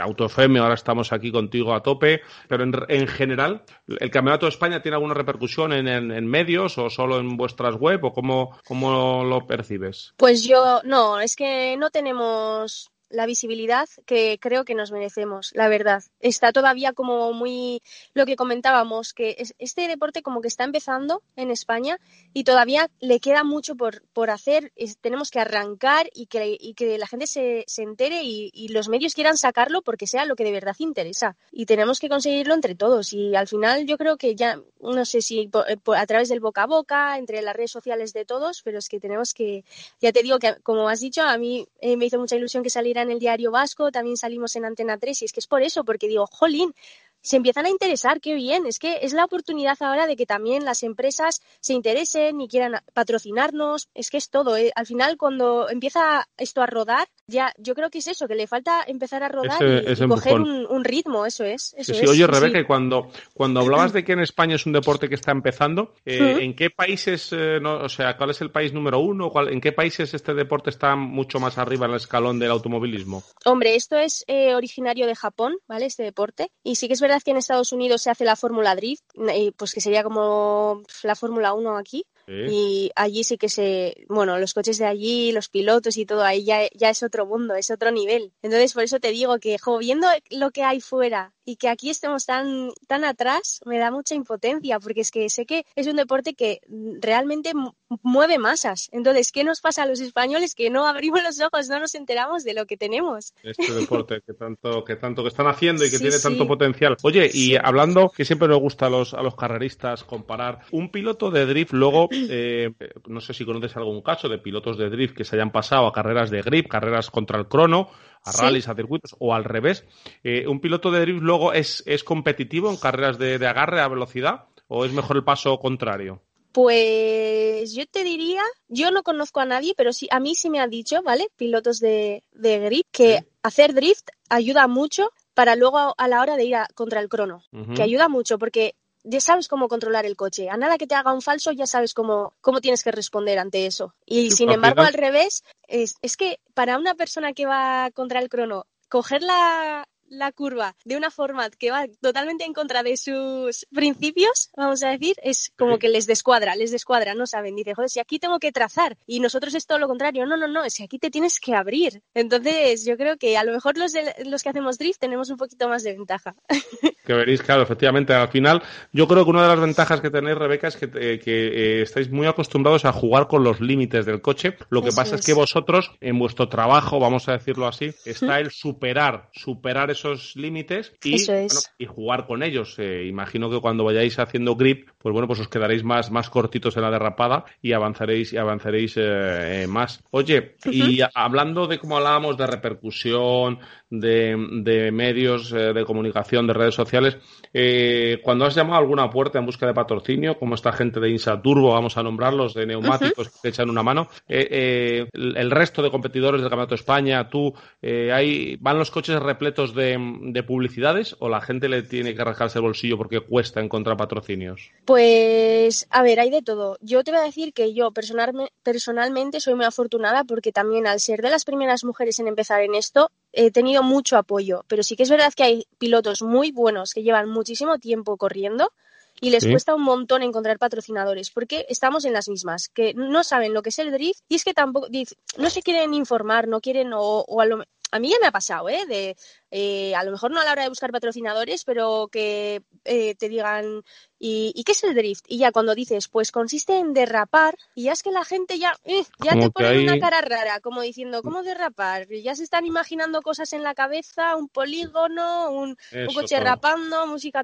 AutoFM, 0.00 0.58
ahora 0.58 0.74
estamos 0.74 1.12
aquí 1.12 1.30
contigo 1.30 1.74
a 1.74 1.82
tope, 1.82 2.22
pero 2.48 2.64
en, 2.64 2.74
en 2.88 3.06
general, 3.06 3.62
¿el 3.86 4.10
Campeonato 4.10 4.46
de 4.46 4.50
España 4.50 4.82
tiene 4.82 4.96
alguna 4.96 5.14
repercusión 5.14 5.72
en, 5.72 5.88
en 5.88 6.26
medios? 6.30 6.78
o 6.78 6.90
solo 6.90 7.18
en 7.18 7.36
vuestras 7.36 7.74
web 7.76 8.04
o 8.04 8.12
cómo, 8.12 8.56
cómo 8.66 9.24
lo 9.24 9.46
percibes? 9.46 10.14
Pues 10.16 10.44
yo 10.44 10.80
no, 10.84 11.20
es 11.20 11.36
que 11.36 11.76
no 11.76 11.90
tenemos 11.90 12.90
la 13.10 13.26
visibilidad 13.26 13.88
que 14.06 14.38
creo 14.40 14.64
que 14.64 14.74
nos 14.74 14.92
merecemos, 14.92 15.50
la 15.54 15.68
verdad. 15.68 16.02
Está 16.20 16.52
todavía 16.52 16.92
como 16.92 17.32
muy 17.32 17.82
lo 18.14 18.24
que 18.24 18.36
comentábamos, 18.36 19.12
que 19.12 19.36
este 19.58 19.88
deporte 19.88 20.22
como 20.22 20.40
que 20.40 20.48
está 20.48 20.64
empezando 20.64 21.22
en 21.36 21.50
España 21.50 21.98
y 22.32 22.44
todavía 22.44 22.90
le 23.00 23.20
queda 23.20 23.44
mucho 23.44 23.74
por, 23.74 24.02
por 24.12 24.30
hacer. 24.30 24.72
tenemos 25.00 25.30
que 25.30 25.40
arrancar 25.40 26.08
y 26.14 26.26
que, 26.26 26.56
y 26.58 26.74
que 26.74 26.98
la 26.98 27.06
gente 27.06 27.26
se, 27.26 27.64
se 27.66 27.82
entere 27.82 28.22
y, 28.22 28.50
y, 28.54 28.68
los 28.68 28.88
medios 28.88 29.14
quieran 29.14 29.36
sacarlo 29.36 29.82
porque 29.82 30.06
sea 30.06 30.24
lo 30.24 30.36
que 30.36 30.44
de 30.44 30.52
verdad 30.52 30.76
interesa. 30.78 31.36
Y 31.50 31.66
tenemos 31.66 31.98
que 31.98 32.08
conseguirlo 32.08 32.54
entre 32.54 32.74
todos. 32.74 33.12
Y 33.12 33.34
al 33.34 33.48
final 33.48 33.86
yo 33.86 33.98
creo 33.98 34.16
que 34.16 34.36
ya, 34.36 34.60
no 34.80 35.04
sé 35.04 35.22
si 35.22 35.50
a 35.52 36.06
través 36.06 36.28
del 36.28 36.40
boca 36.40 36.62
a 36.62 36.66
boca, 36.66 37.18
entre 37.18 37.42
las 37.42 37.56
redes 37.56 37.72
sociales 37.72 38.12
de 38.12 38.24
todos, 38.24 38.62
pero 38.62 38.78
es 38.78 38.88
que 38.88 39.00
tenemos 39.00 39.34
que, 39.34 39.64
ya 40.00 40.12
te 40.12 40.22
digo 40.22 40.38
que 40.38 40.54
como 40.62 40.88
has 40.88 41.00
dicho, 41.00 41.22
a 41.22 41.36
mí 41.36 41.66
eh, 41.80 41.96
me 41.96 42.06
hizo 42.06 42.18
mucha 42.18 42.36
ilusión 42.36 42.62
que 42.62 42.70
saliera 42.70 42.99
en 43.02 43.10
el 43.10 43.18
diario 43.18 43.50
Vasco, 43.50 43.90
también 43.90 44.16
salimos 44.16 44.56
en 44.56 44.64
Antena 44.64 44.98
3 44.98 45.22
y 45.22 45.24
es 45.24 45.32
que 45.32 45.40
es 45.40 45.46
por 45.46 45.62
eso, 45.62 45.84
porque 45.84 46.08
digo, 46.08 46.26
jolín, 46.26 46.74
se 47.22 47.36
empiezan 47.36 47.66
a 47.66 47.70
interesar, 47.70 48.20
qué 48.20 48.34
bien, 48.34 48.66
es 48.66 48.78
que 48.78 49.00
es 49.02 49.12
la 49.12 49.24
oportunidad 49.24 49.76
ahora 49.80 50.06
de 50.06 50.16
que 50.16 50.26
también 50.26 50.64
las 50.64 50.82
empresas 50.82 51.42
se 51.60 51.74
interesen 51.74 52.40
y 52.40 52.48
quieran 52.48 52.80
patrocinarnos, 52.94 53.88
es 53.94 54.10
que 54.10 54.16
es 54.16 54.30
todo, 54.30 54.56
¿eh? 54.56 54.72
al 54.74 54.86
final 54.86 55.18
cuando 55.18 55.68
empieza 55.68 56.28
esto 56.38 56.62
a 56.62 56.66
rodar, 56.66 57.08
ya 57.30 57.52
yo 57.58 57.74
creo 57.74 57.90
que 57.90 57.98
es 57.98 58.06
eso, 58.06 58.26
que 58.26 58.34
le 58.34 58.46
falta 58.46 58.82
empezar 58.86 59.22
a 59.22 59.28
rodar 59.28 59.60
y, 59.62 60.08
coger 60.08 60.40
un, 60.40 60.84
ritmo, 60.84 61.26
eso 61.26 61.44
es. 61.44 61.74
Eso 61.76 61.94
sí, 61.94 62.06
oye 62.06 62.26
Rebeca, 62.26 62.66
cuando, 62.66 63.10
cuando 63.34 63.60
hablabas 63.60 63.92
de 63.92 64.04
que 64.04 64.12
en 64.12 64.20
España 64.20 64.56
es 64.56 64.66
un 64.66 64.72
deporte 64.72 65.08
que 65.08 65.14
está 65.14 65.32
empezando, 65.32 65.94
eh, 66.04 66.38
¿en 66.40 66.54
qué 66.54 66.70
países, 66.70 67.28
eh, 67.32 67.58
o 67.58 67.88
sea, 67.88 68.16
cuál 68.16 68.30
es 68.30 68.40
el 68.40 68.50
país 68.50 68.72
número 68.72 68.98
uno? 68.98 69.30
¿En 69.48 69.60
qué 69.60 69.72
países 69.72 70.14
este 70.14 70.34
deporte 70.34 70.70
está 70.70 70.96
mucho 70.96 71.38
más 71.38 71.58
arriba 71.58 71.86
en 71.86 71.92
el 71.92 71.96
escalón 71.98 72.38
del 72.38 72.50
automovilismo? 72.50 73.22
Hombre, 73.44 73.74
esto 73.74 73.96
es 73.96 74.24
originario 74.54 75.06
de 75.06 75.14
Japón, 75.14 75.56
¿vale? 75.68 75.86
Este 75.86 76.02
deporte, 76.02 76.50
y 76.64 76.76
sí 76.76 76.88
que 76.88 76.94
es 76.94 77.00
verdad 77.00 77.10
verdad 77.10 77.22
que 77.24 77.30
en 77.32 77.36
Estados 77.38 77.72
Unidos 77.72 78.02
se 78.02 78.10
hace 78.10 78.24
la 78.24 78.36
Fórmula 78.36 78.76
Drift, 78.76 79.02
pues 79.56 79.74
que 79.74 79.80
sería 79.80 80.04
como 80.04 80.82
la 81.02 81.16
Fórmula 81.16 81.52
1 81.54 81.76
aquí. 81.76 82.04
Y 82.30 82.92
allí 82.94 83.24
sí 83.24 83.36
que 83.36 83.48
se, 83.48 84.04
bueno, 84.08 84.38
los 84.38 84.54
coches 84.54 84.78
de 84.78 84.86
allí, 84.86 85.32
los 85.32 85.48
pilotos 85.48 85.96
y 85.96 86.06
todo, 86.06 86.22
ahí 86.22 86.44
ya, 86.44 86.68
ya 86.74 86.90
es 86.90 87.02
otro 87.02 87.26
mundo, 87.26 87.54
es 87.54 87.70
otro 87.70 87.90
nivel. 87.90 88.32
Entonces, 88.42 88.72
por 88.72 88.84
eso 88.84 89.00
te 89.00 89.10
digo 89.10 89.38
que, 89.40 89.58
jo, 89.58 89.78
viendo 89.78 90.06
lo 90.30 90.50
que 90.50 90.62
hay 90.62 90.80
fuera 90.80 91.34
y 91.44 91.56
que 91.56 91.68
aquí 91.68 91.90
estemos 91.90 92.26
tan, 92.26 92.70
tan 92.86 93.04
atrás 93.04 93.60
me 93.64 93.78
da 93.78 93.90
mucha 93.90 94.14
impotencia 94.14 94.78
porque 94.80 95.00
es 95.00 95.10
que 95.10 95.28
sé 95.30 95.46
que 95.46 95.64
es 95.74 95.86
un 95.86 95.96
deporte 95.96 96.34
que 96.34 96.60
realmente 97.00 97.52
mueve 98.02 98.38
masas. 98.38 98.88
Entonces, 98.92 99.32
¿qué 99.32 99.44
nos 99.44 99.60
pasa 99.60 99.82
a 99.82 99.86
los 99.86 100.00
españoles 100.00 100.54
que 100.54 100.70
no 100.70 100.86
abrimos 100.86 101.22
los 101.22 101.40
ojos, 101.40 101.68
no 101.68 101.80
nos 101.80 101.94
enteramos 101.94 102.44
de 102.44 102.54
lo 102.54 102.66
que 102.66 102.76
tenemos? 102.76 103.34
Este 103.42 103.72
deporte 103.72 104.22
que 104.26 104.34
tanto 104.34 104.84
que 104.84 104.96
tanto 104.96 105.22
que 105.22 105.28
están 105.28 105.46
haciendo 105.46 105.84
y 105.84 105.90
que 105.90 105.98
tiene 105.98 106.18
tanto 106.18 106.46
potencial. 106.46 106.96
Oye, 107.02 107.30
y 107.32 107.56
hablando 107.56 108.10
que 108.10 108.24
siempre 108.24 108.48
nos 108.48 108.60
gusta 108.60 108.86
a 108.86 108.90
los 108.90 109.14
a 109.14 109.22
los 109.22 109.34
carreristas 109.34 110.04
comparar 110.04 110.60
un 110.70 110.90
piloto 110.90 111.30
de 111.30 111.46
drift 111.46 111.72
luego 111.72 112.08
eh, 112.12 112.72
no 113.06 113.20
sé 113.20 113.34
si 113.34 113.44
conoces 113.44 113.76
algún 113.76 114.02
caso 114.02 114.28
de 114.28 114.38
pilotos 114.38 114.78
de 114.78 114.90
drift 114.90 115.16
que 115.16 115.24
se 115.24 115.36
hayan 115.36 115.52
pasado 115.52 115.86
a 115.86 115.92
carreras 115.92 116.30
de 116.30 116.42
grip, 116.42 116.68
carreras 116.68 117.10
contra 117.10 117.38
el 117.38 117.48
crono 117.48 117.90
a 118.24 118.32
rallies, 118.32 118.68
a 118.68 118.74
circuitos, 118.74 119.16
o 119.18 119.34
al 119.34 119.44
revés. 119.44 119.84
Eh, 120.22 120.46
¿Un 120.46 120.60
piloto 120.60 120.90
de 120.90 121.00
drift 121.00 121.22
luego 121.22 121.52
es, 121.52 121.82
es 121.86 122.04
competitivo 122.04 122.70
en 122.70 122.76
carreras 122.76 123.18
de, 123.18 123.34
agarre 123.46 123.80
a 123.80 123.88
velocidad 123.88 124.46
o 124.68 124.84
es 124.84 124.92
mejor 124.92 125.16
el 125.16 125.24
paso 125.24 125.58
contrario? 125.58 126.22
Pues 126.52 127.72
yo 127.74 127.86
te 127.86 128.02
diría, 128.02 128.42
yo 128.68 128.90
no 128.90 129.02
conozco 129.04 129.38
a 129.40 129.44
nadie, 129.44 129.74
pero 129.76 129.92
sí, 129.92 130.08
a 130.10 130.18
mí 130.18 130.34
sí 130.34 130.50
me 130.50 130.60
ha 130.60 130.66
dicho, 130.66 131.00
¿vale? 131.02 131.28
Pilotos 131.36 131.78
de, 131.78 132.24
de 132.32 132.58
grip, 132.58 132.86
que 132.90 133.24
hacer 133.42 133.72
drift 133.72 134.08
ayuda 134.28 134.66
mucho 134.66 135.10
para 135.34 135.54
luego 135.54 135.94
a 135.96 136.08
la 136.08 136.20
hora 136.20 136.36
de 136.36 136.44
ir 136.44 136.56
contra 136.74 137.00
el 137.00 137.08
crono, 137.08 137.44
que 137.74 137.82
ayuda 137.82 138.08
mucho 138.08 138.38
porque 138.38 138.74
ya 139.04 139.20
sabes 139.20 139.48
cómo 139.48 139.68
controlar 139.68 140.06
el 140.06 140.16
coche. 140.16 140.50
A 140.50 140.56
nada 140.56 140.78
que 140.78 140.86
te 140.86 140.94
haga 140.94 141.12
un 141.12 141.22
falso, 141.22 141.52
ya 141.52 141.66
sabes 141.66 141.94
cómo, 141.94 142.34
cómo 142.40 142.60
tienes 142.60 142.82
que 142.82 142.92
responder 142.92 143.38
ante 143.38 143.66
eso. 143.66 143.94
Y 144.06 144.30
sin 144.30 144.50
embargo, 144.50 144.82
al 144.82 144.94
revés, 144.94 145.44
es, 145.66 145.94
es 146.02 146.16
que 146.16 146.40
para 146.54 146.78
una 146.78 146.94
persona 146.94 147.32
que 147.32 147.46
va 147.46 147.90
contra 147.92 148.20
el 148.20 148.28
crono, 148.28 148.66
coger 148.88 149.22
la, 149.22 149.86
la 150.10 150.32
curva 150.32 150.76
de 150.84 150.96
una 150.96 151.10
forma 151.10 151.48
que 151.50 151.70
va 151.70 151.86
totalmente 152.00 152.44
en 152.44 152.52
contra 152.52 152.82
de 152.82 152.96
sus 152.96 153.66
principios, 153.72 154.50
vamos 154.56 154.82
a 154.82 154.90
decir, 154.90 155.16
es 155.22 155.52
como 155.56 155.78
que 155.78 155.88
les 155.88 156.06
descuadra, 156.06 156.56
les 156.56 156.70
descuadra, 156.70 157.14
no 157.14 157.26
saben. 157.26 157.56
Dice, 157.56 157.74
joder, 157.74 157.88
si 157.88 158.00
aquí 158.00 158.18
tengo 158.18 158.38
que 158.38 158.52
trazar 158.52 158.98
y 159.06 159.20
nosotros 159.20 159.54
es 159.54 159.66
todo 159.66 159.78
lo 159.78 159.88
contrario. 159.88 160.26
No, 160.26 160.36
no, 160.36 160.48
no, 160.48 160.64
es 160.64 160.76
que 160.76 160.84
aquí 160.84 160.98
te 160.98 161.10
tienes 161.10 161.40
que 161.40 161.54
abrir. 161.54 162.02
Entonces, 162.14 162.84
yo 162.84 162.96
creo 162.96 163.16
que 163.16 163.38
a 163.38 163.44
lo 163.44 163.52
mejor 163.52 163.78
los, 163.78 163.92
de, 163.92 164.12
los 164.26 164.42
que 164.42 164.50
hacemos 164.50 164.78
drift 164.78 165.00
tenemos 165.00 165.30
un 165.30 165.36
poquito 165.36 165.68
más 165.68 165.82
de 165.82 165.92
ventaja. 165.92 166.34
Que 167.02 167.14
veréis, 167.14 167.42
claro, 167.42 167.62
efectivamente, 167.62 168.12
al 168.12 168.28
final, 168.28 168.62
yo 168.92 169.08
creo 169.08 169.24
que 169.24 169.30
una 169.30 169.42
de 169.42 169.48
las 169.48 169.58
ventajas 169.58 170.00
que 170.00 170.10
tenéis, 170.10 170.36
Rebeca, 170.36 170.68
es 170.68 170.76
que, 170.76 170.84
eh, 170.84 171.18
que 171.18 171.78
eh, 171.78 171.82
estáis 171.82 172.10
muy 172.10 172.26
acostumbrados 172.26 172.84
a 172.84 172.92
jugar 172.92 173.26
con 173.26 173.42
los 173.42 173.60
límites 173.60 174.04
del 174.06 174.20
coche. 174.20 174.56
Lo 174.68 174.82
que 174.82 174.92
pasa 174.92 175.16
es. 175.16 175.24
que 175.24 175.32
vosotros, 175.32 175.92
en 176.00 176.18
vuestro 176.18 176.48
trabajo, 176.48 177.00
vamos 177.00 177.28
a 177.28 177.32
decirlo 177.32 177.66
así, 177.66 177.92
está 178.04 178.38
el 178.38 178.50
superar, 178.50 179.28
superar 179.32 179.90
esos 179.90 179.99
límites 180.34 180.92
y, 181.04 181.26
y 181.78 181.86
jugar 181.86 182.26
con 182.26 182.42
ellos. 182.42 182.78
Eh, 182.78 183.06
imagino 183.06 183.50
que 183.50 183.60
cuando 183.60 183.84
vayáis 183.84 184.18
haciendo 184.18 184.56
grip, 184.56 184.88
pues 185.02 185.14
bueno, 185.14 185.26
pues 185.26 185.40
os 185.40 185.48
quedaréis 185.48 185.82
más, 185.82 186.10
más 186.10 186.28
cortitos 186.28 186.76
en 186.76 186.82
la 186.82 186.90
derrapada 186.90 187.44
y 187.62 187.72
avanzaréis 187.72 188.34
y 188.34 188.36
avanzaréis 188.36 188.98
eh, 188.98 189.62
eh, 189.62 189.66
más. 189.66 190.02
Oye, 190.10 190.56
y 190.66 191.00
hablando 191.14 191.66
de 191.66 191.78
cómo 191.78 191.96
hablábamos 191.96 192.36
de 192.36 192.46
repercusión, 192.46 193.58
de, 193.88 194.36
de 194.62 194.92
medios 194.92 195.50
de 195.50 195.84
comunicación, 195.84 196.46
de 196.46 196.52
redes 196.52 196.74
sociales, 196.76 197.18
cuando 198.22 198.44
has 198.44 198.54
llamado 198.54 198.76
a 198.76 198.78
alguna 198.78 199.10
puerta 199.10 199.40
en 199.40 199.46
busca 199.46 199.66
de 199.66 199.74
patrocinio, 199.74 200.38
como 200.38 200.54
esta 200.54 200.72
gente 200.72 201.00
de 201.00 201.10
Insa 201.10 201.42
Turbo, 201.42 201.72
vamos 201.72 201.96
a 201.96 202.02
nombrarlos, 202.02 202.54
de 202.54 202.66
neumáticos 202.66 203.30
que 203.30 203.38
te 203.42 203.48
echan 203.48 203.68
una 203.68 203.82
mano, 203.82 204.06
el 204.28 205.50
resto 205.50 205.82
de 205.82 205.90
competidores 205.90 206.40
del 206.40 206.50
Campeonato 206.50 206.76
de 206.76 206.80
España, 206.80 207.28
tú, 207.28 207.52
hay, 207.82 208.56
van 208.60 208.78
los 208.78 208.92
coches 208.92 209.20
repletos 209.20 209.74
de, 209.74 209.98
de 210.22 210.42
publicidades 210.44 211.16
o 211.18 211.28
la 211.28 211.40
gente 211.40 211.68
le 211.68 211.82
tiene 211.82 212.14
que 212.14 212.22
rascarse 212.22 212.58
el 212.58 212.64
bolsillo 212.64 212.96
porque 212.96 213.20
cuesta 213.20 213.60
encontrar 213.60 213.96
patrocinios? 213.96 214.70
Pues, 214.90 215.86
a 215.90 216.02
ver, 216.02 216.18
hay 216.18 216.30
de 216.30 216.42
todo. 216.42 216.76
Yo 216.80 217.04
te 217.04 217.12
voy 217.12 217.20
a 217.20 217.22
decir 217.22 217.52
que 217.52 217.72
yo 217.72 217.92
personalmente 217.92 219.38
soy 219.38 219.54
muy 219.54 219.64
afortunada 219.64 220.24
porque 220.24 220.50
también 220.50 220.88
al 220.88 220.98
ser 220.98 221.22
de 221.22 221.30
las 221.30 221.44
primeras 221.44 221.84
mujeres 221.84 222.18
en 222.18 222.26
empezar 222.26 222.60
en 222.62 222.74
esto, 222.74 223.12
he 223.32 223.52
tenido 223.52 223.84
mucho 223.84 224.16
apoyo. 224.16 224.64
Pero 224.66 224.82
sí 224.82 224.96
que 224.96 225.04
es 225.04 225.10
verdad 225.10 225.32
que 225.32 225.44
hay 225.44 225.66
pilotos 225.78 226.22
muy 226.22 226.50
buenos 226.50 226.92
que 226.92 227.04
llevan 227.04 227.28
muchísimo 227.28 227.78
tiempo 227.78 228.16
corriendo 228.16 228.72
y 229.20 229.30
les 229.30 229.46
cuesta 229.46 229.76
un 229.76 229.82
montón 229.82 230.24
encontrar 230.24 230.58
patrocinadores 230.58 231.30
porque 231.30 231.66
estamos 231.68 232.04
en 232.04 232.12
las 232.12 232.28
mismas, 232.28 232.68
que 232.68 232.92
no 232.92 233.22
saben 233.22 233.54
lo 233.54 233.62
que 233.62 233.68
es 233.68 233.78
el 233.78 233.92
drift 233.92 234.22
y 234.28 234.34
es 234.34 234.44
que 234.44 234.54
tampoco 234.54 234.88
no 235.36 235.50
se 235.50 235.62
quieren 235.62 235.94
informar, 235.94 236.48
no 236.48 236.60
quieren 236.60 236.92
o, 236.94 237.20
o 237.28 237.40
a, 237.40 237.46
lo, 237.46 237.62
a 237.90 237.98
mí 237.98 238.10
ya 238.10 238.16
me 238.20 238.28
ha 238.28 238.32
pasado, 238.32 238.68
¿eh? 238.68 238.86
De, 238.86 239.16
eh, 239.50 239.94
a 239.94 240.04
lo 240.04 240.12
mejor 240.12 240.30
no 240.30 240.40
a 240.40 240.44
la 240.44 240.52
hora 240.52 240.62
de 240.62 240.68
buscar 240.68 240.92
patrocinadores, 240.92 241.64
pero 241.64 242.08
que 242.10 242.62
eh, 242.84 243.14
te 243.16 243.28
digan, 243.28 243.82
¿y, 244.18 244.62
qué 244.64 244.72
es 244.72 244.84
el 244.84 244.94
drift? 244.94 245.24
Y 245.28 245.38
ya 245.38 245.52
cuando 245.52 245.74
dices, 245.74 246.08
pues 246.08 246.30
consiste 246.30 246.78
en 246.78 246.92
derrapar, 246.92 247.56
y 247.74 247.84
ya 247.84 247.92
es 247.92 248.02
que 248.02 248.12
la 248.12 248.24
gente 248.24 248.58
ya, 248.58 248.74
eh, 248.84 249.04
ya 249.24 249.38
te 249.38 249.50
pone 249.50 249.82
una 249.82 249.98
cara 249.98 250.20
rara, 250.20 250.60
como 250.60 250.82
diciendo, 250.82 251.22
¿cómo 251.22 251.42
derrapar? 251.42 252.08
Ya 252.08 252.34
se 252.34 252.44
están 252.44 252.64
imaginando 252.64 253.22
cosas 253.22 253.52
en 253.52 253.62
la 253.62 253.74
cabeza, 253.74 254.36
un 254.36 254.48
polígono, 254.48 255.50
un, 255.50 255.76
coche 256.14 256.36
derrapando, 256.36 257.06
música... 257.06 257.42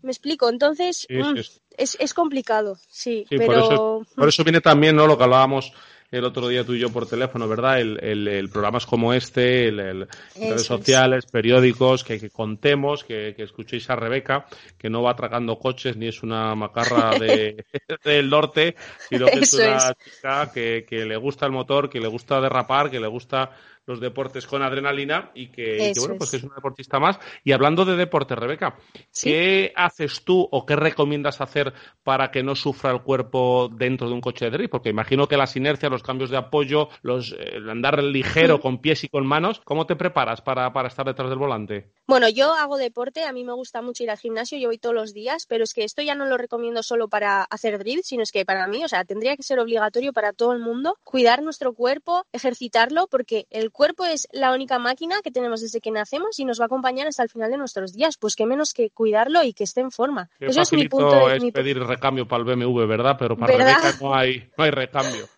Me 0.00 0.12
explico, 0.12 0.48
entonces 0.48 1.08
mm, 1.10 1.38
es, 1.76 1.96
es, 1.98 2.14
complicado, 2.14 2.78
sí, 2.88 3.26
pero... 3.28 3.46
Por 3.46 3.56
eso, 3.56 4.06
por 4.14 4.28
eso 4.28 4.44
viene 4.44 4.60
también 4.60 4.94
¿no? 4.94 5.08
lo 5.08 5.18
que 5.18 5.24
hablábamos 5.24 5.72
el 6.10 6.24
otro 6.24 6.48
día 6.48 6.64
tú 6.64 6.74
y 6.74 6.78
yo 6.78 6.90
por 6.90 7.06
teléfono, 7.06 7.46
¿verdad? 7.48 7.80
El, 7.80 7.98
el, 8.28 8.48
programas 8.48 8.86
como 8.86 9.12
este, 9.12 9.68
el, 9.68 10.08
redes 10.34 10.64
sociales, 10.64 11.26
periódicos, 11.26 12.04
que, 12.04 12.30
contemos, 12.30 13.04
que, 13.04 13.34
escuchéis 13.36 13.88
a 13.90 13.96
Rebeca, 13.96 14.46
que 14.78 14.88
no 14.88 15.02
va 15.02 15.12
atracando 15.12 15.58
coches 15.58 15.96
ni 15.96 16.08
es 16.08 16.22
una 16.22 16.54
macarra 16.54 17.18
de, 17.18 17.64
del 18.04 18.30
norte, 18.30 18.76
sino 19.08 19.26
que 19.26 19.40
es 19.40 19.52
una 19.54 19.94
chica 19.94 20.50
que, 20.52 20.86
que 20.88 21.04
le 21.04 21.16
gusta 21.16 21.46
el 21.46 21.52
motor, 21.52 21.90
que 21.90 22.00
le 22.00 22.08
gusta 22.08 22.40
derrapar, 22.40 22.90
que 22.90 23.00
le 23.00 23.08
gusta 23.08 23.50
los 23.88 24.00
deportes 24.00 24.46
con 24.46 24.62
adrenalina 24.62 25.30
y 25.34 25.48
que, 25.48 25.92
bueno, 25.98 26.16
pues 26.18 26.34
es 26.34 26.44
una 26.44 26.54
deportista 26.56 27.00
más. 27.00 27.18
Y 27.42 27.52
hablando 27.52 27.86
de 27.86 27.96
deporte, 27.96 28.36
Rebeca, 28.36 28.76
¿qué 29.20 29.72
haces 29.74 30.24
tú 30.24 30.46
o 30.50 30.66
qué 30.66 30.76
recomiendas 30.76 31.40
hacer 31.40 31.72
para 32.04 32.30
que 32.30 32.42
no 32.42 32.54
sufra 32.54 32.90
el 32.90 33.00
cuerpo 33.00 33.70
dentro 33.72 34.08
de 34.08 34.14
un 34.14 34.20
coche 34.20 34.44
de 34.44 34.50
drift? 34.50 34.70
Porque 34.70 34.90
imagino 34.90 35.26
que 35.26 35.38
las 35.38 35.56
inercias, 35.56 35.90
los 35.90 36.02
cambios 36.02 36.28
de 36.30 36.36
apoyo, 36.36 36.90
los 37.00 37.34
el 37.38 37.68
andar 37.70 38.02
ligero 38.02 38.60
con 38.60 38.78
pies 38.78 39.04
y 39.04 39.08
con 39.08 39.26
manos, 39.26 39.60
¿cómo 39.64 39.86
te 39.86 39.96
preparas 39.96 40.42
para, 40.42 40.70
para 40.72 40.88
estar 40.88 41.06
detrás 41.06 41.30
del 41.30 41.38
volante? 41.38 41.90
Bueno, 42.06 42.28
yo 42.28 42.52
hago 42.52 42.76
deporte, 42.76 43.24
a 43.24 43.32
mí 43.32 43.44
me 43.44 43.54
gusta 43.54 43.80
mucho 43.80 44.02
ir 44.02 44.10
al 44.10 44.18
gimnasio, 44.18 44.58
yo 44.58 44.68
voy 44.68 44.78
todos 44.78 44.94
los 44.94 45.14
días, 45.14 45.46
pero 45.48 45.64
es 45.64 45.72
que 45.72 45.84
esto 45.84 46.02
ya 46.02 46.14
no 46.14 46.26
lo 46.26 46.36
recomiendo 46.36 46.82
solo 46.82 47.08
para 47.08 47.42
hacer 47.42 47.78
drift, 47.78 48.04
sino 48.04 48.22
es 48.22 48.32
que 48.32 48.44
para 48.44 48.66
mí, 48.66 48.84
o 48.84 48.88
sea, 48.88 49.04
tendría 49.04 49.36
que 49.36 49.42
ser 49.42 49.58
obligatorio 49.58 50.12
para 50.12 50.32
todo 50.32 50.52
el 50.52 50.58
mundo 50.58 50.98
cuidar 51.04 51.42
nuestro 51.42 51.72
cuerpo, 51.72 52.26
ejercitarlo, 52.32 53.06
porque 53.08 53.46
el 53.50 53.70
cuerpo 53.78 54.04
es 54.04 54.26
la 54.32 54.52
única 54.52 54.80
máquina 54.80 55.22
que 55.22 55.30
tenemos 55.30 55.60
desde 55.60 55.80
que 55.80 55.92
nacemos 55.92 56.40
y 56.40 56.44
nos 56.44 56.58
va 56.58 56.64
a 56.64 56.66
acompañar 56.66 57.06
hasta 57.06 57.22
el 57.22 57.28
final 57.28 57.48
de 57.48 57.58
nuestros 57.58 57.92
días. 57.92 58.16
Pues 58.18 58.34
qué 58.34 58.44
menos 58.44 58.74
que 58.74 58.90
cuidarlo 58.90 59.44
y 59.44 59.52
que 59.52 59.62
esté 59.62 59.80
en 59.80 59.92
forma. 59.92 60.28
Eso 60.40 60.60
es 60.62 60.72
mi 60.72 60.88
punto 60.88 61.28
de 61.28 61.36
es 61.36 61.52
pedir 61.52 61.78
recambio 61.78 62.26
para 62.26 62.42
el 62.42 62.56
BMW, 62.56 62.86
¿verdad? 62.86 63.16
Pero 63.16 63.36
para 63.36 63.56
Rebeca 63.56 63.94
no 64.00 64.14
hay, 64.14 64.50
no 64.58 64.64
hay 64.64 64.72
recambio. 64.72 65.28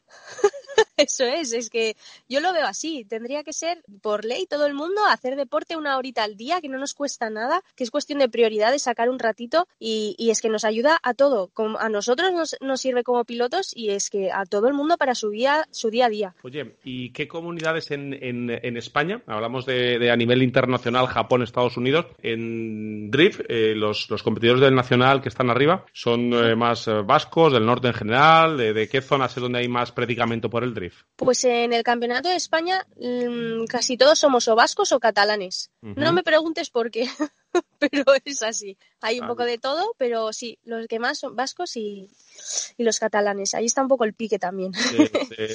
Eso 1.07 1.25
es, 1.25 1.53
es 1.53 1.71
que 1.71 1.97
yo 2.29 2.41
lo 2.41 2.53
veo 2.53 2.67
así. 2.67 3.05
Tendría 3.05 3.43
que 3.43 3.53
ser 3.53 3.83
por 4.03 4.25
ley 4.25 4.47
todo 4.47 4.67
el 4.67 4.75
mundo 4.75 5.01
hacer 5.07 5.37
deporte 5.37 5.77
una 5.77 5.97
horita 5.97 6.25
al 6.25 6.37
día, 6.37 6.61
que 6.61 6.69
no 6.69 6.79
nos 6.79 6.95
cuesta 6.95 7.31
nada, 7.31 7.63
que 7.75 7.85
es 7.85 7.91
cuestión 7.91 8.19
de 8.19 8.29
prioridades, 8.29 8.83
sacar 8.83 9.09
un 9.09 9.19
ratito 9.19 9.67
y, 9.79 10.17
es 10.31 10.41
que 10.41 10.49
nos 10.49 10.65
ayuda 10.65 10.99
a 11.03 11.15
todo. 11.15 11.51
A 11.79 11.89
nosotros 11.89 12.33
nos, 12.33 12.57
nos, 12.61 12.81
sirve 12.81 13.03
como 13.03 13.25
pilotos 13.25 13.73
y 13.75 13.91
es 13.91 14.11
que 14.11 14.31
a 14.31 14.45
todo 14.45 14.69
el 14.69 14.75
mundo 14.75 14.97
para 14.97 15.15
su 15.15 15.31
día, 15.31 15.67
su 15.71 15.91
día 15.91 16.07
a 16.07 16.09
día. 16.09 16.35
Oye, 16.43 16.77
¿y 16.85 17.11
qué 17.11 17.27
comunidades 17.27 17.91
en, 17.91 18.15
en, 18.15 18.77
España? 18.77 19.23
Hablamos 19.27 19.67
de, 19.67 20.11
a 20.11 20.17
nivel 20.17 20.43
internacional, 20.43 21.07
Japón, 21.07 21.43
Estados 21.43 21.77
Unidos. 21.77 22.07
En 22.23 23.11
Drift, 23.11 23.41
eh, 23.49 23.75
los, 23.75 24.09
los, 24.09 24.23
competidores 24.23 24.61
del 24.61 24.75
Nacional 24.75 25.21
que 25.21 25.29
están 25.29 25.51
arriba 25.51 25.85
son 25.93 26.33
eh, 26.33 26.55
más 26.55 26.87
eh, 26.89 27.03
vascos, 27.05 27.53
del 27.53 27.67
norte 27.67 27.89
en 27.89 27.95
general. 27.95 28.57
¿De, 28.57 28.73
de 28.73 28.89
qué 28.89 29.01
zonas 29.01 29.37
es 29.37 29.43
donde 29.43 29.59
hay 29.59 29.69
más 29.69 29.93
predicamento 29.93 30.49
por 30.49 30.63
el 30.63 30.75
Drift? 30.75 30.90
Pues 31.17 31.45
en 31.45 31.73
el 31.73 31.83
Campeonato 31.83 32.29
de 32.29 32.37
España 32.37 32.87
mm, 32.97 33.67
casi 33.67 33.97
todos 33.97 34.19
somos 34.19 34.49
o 34.49 34.57
vascos 34.57 34.93
o 34.93 35.01
catalanes. 35.01 35.71
No 35.83 36.13
me 36.13 36.23
preguntes 36.23 36.71
por 36.71 36.91
qué, 36.91 37.09
pero 37.79 38.05
es 38.25 38.43
así. 38.43 38.77
Hay 39.01 39.21
un 39.21 39.27
poco 39.27 39.45
de 39.45 39.59
todo, 39.59 39.95
pero 39.99 40.33
sí, 40.33 40.59
los 40.65 40.87
que 40.87 40.99
más 40.99 41.19
son 41.19 41.37
vascos 41.37 41.77
y, 41.77 42.09
los 42.79 42.99
catalanes. 42.99 43.55
Ahí 43.55 43.67
está 43.67 43.83
un 43.83 43.89
poco 43.89 44.05
el 44.05 44.15
pique 44.15 44.39
también. 44.39 44.73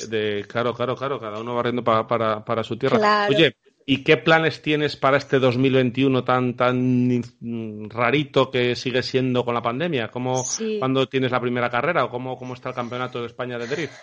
De, 0.09 0.45
claro, 0.47 0.73
claro, 0.73 0.95
claro, 0.95 1.19
cada 1.19 1.39
uno 1.39 1.55
barriendo 1.55 1.83
para, 1.83 2.45
para, 2.45 2.63
su 2.63 2.77
tierra. 2.77 3.27
Oye, 3.29 3.55
¿Y 3.87 4.03
qué 4.03 4.17
planes 4.17 4.63
tienes 4.63 4.95
para 4.95 5.17
este 5.17 5.37
2021 5.37 6.23
tan 6.23 6.55
tan 6.55 7.21
rarito 7.89 8.49
que 8.49 8.75
sigue 8.75 9.03
siendo 9.03 9.45
con 9.45 9.53
la 9.53 9.61
pandemia? 9.61 10.09
¿Cómo, 10.09 10.43
¿Cuándo 10.79 11.07
tienes 11.07 11.31
la 11.31 11.39
primera 11.39 11.69
carrera 11.69 12.05
o 12.05 12.09
cómo, 12.09 12.35
cómo 12.35 12.55
está 12.55 12.69
el 12.69 12.75
campeonato 12.75 13.21
de 13.21 13.27
España 13.27 13.59
de 13.59 13.67
drift? 13.67 13.93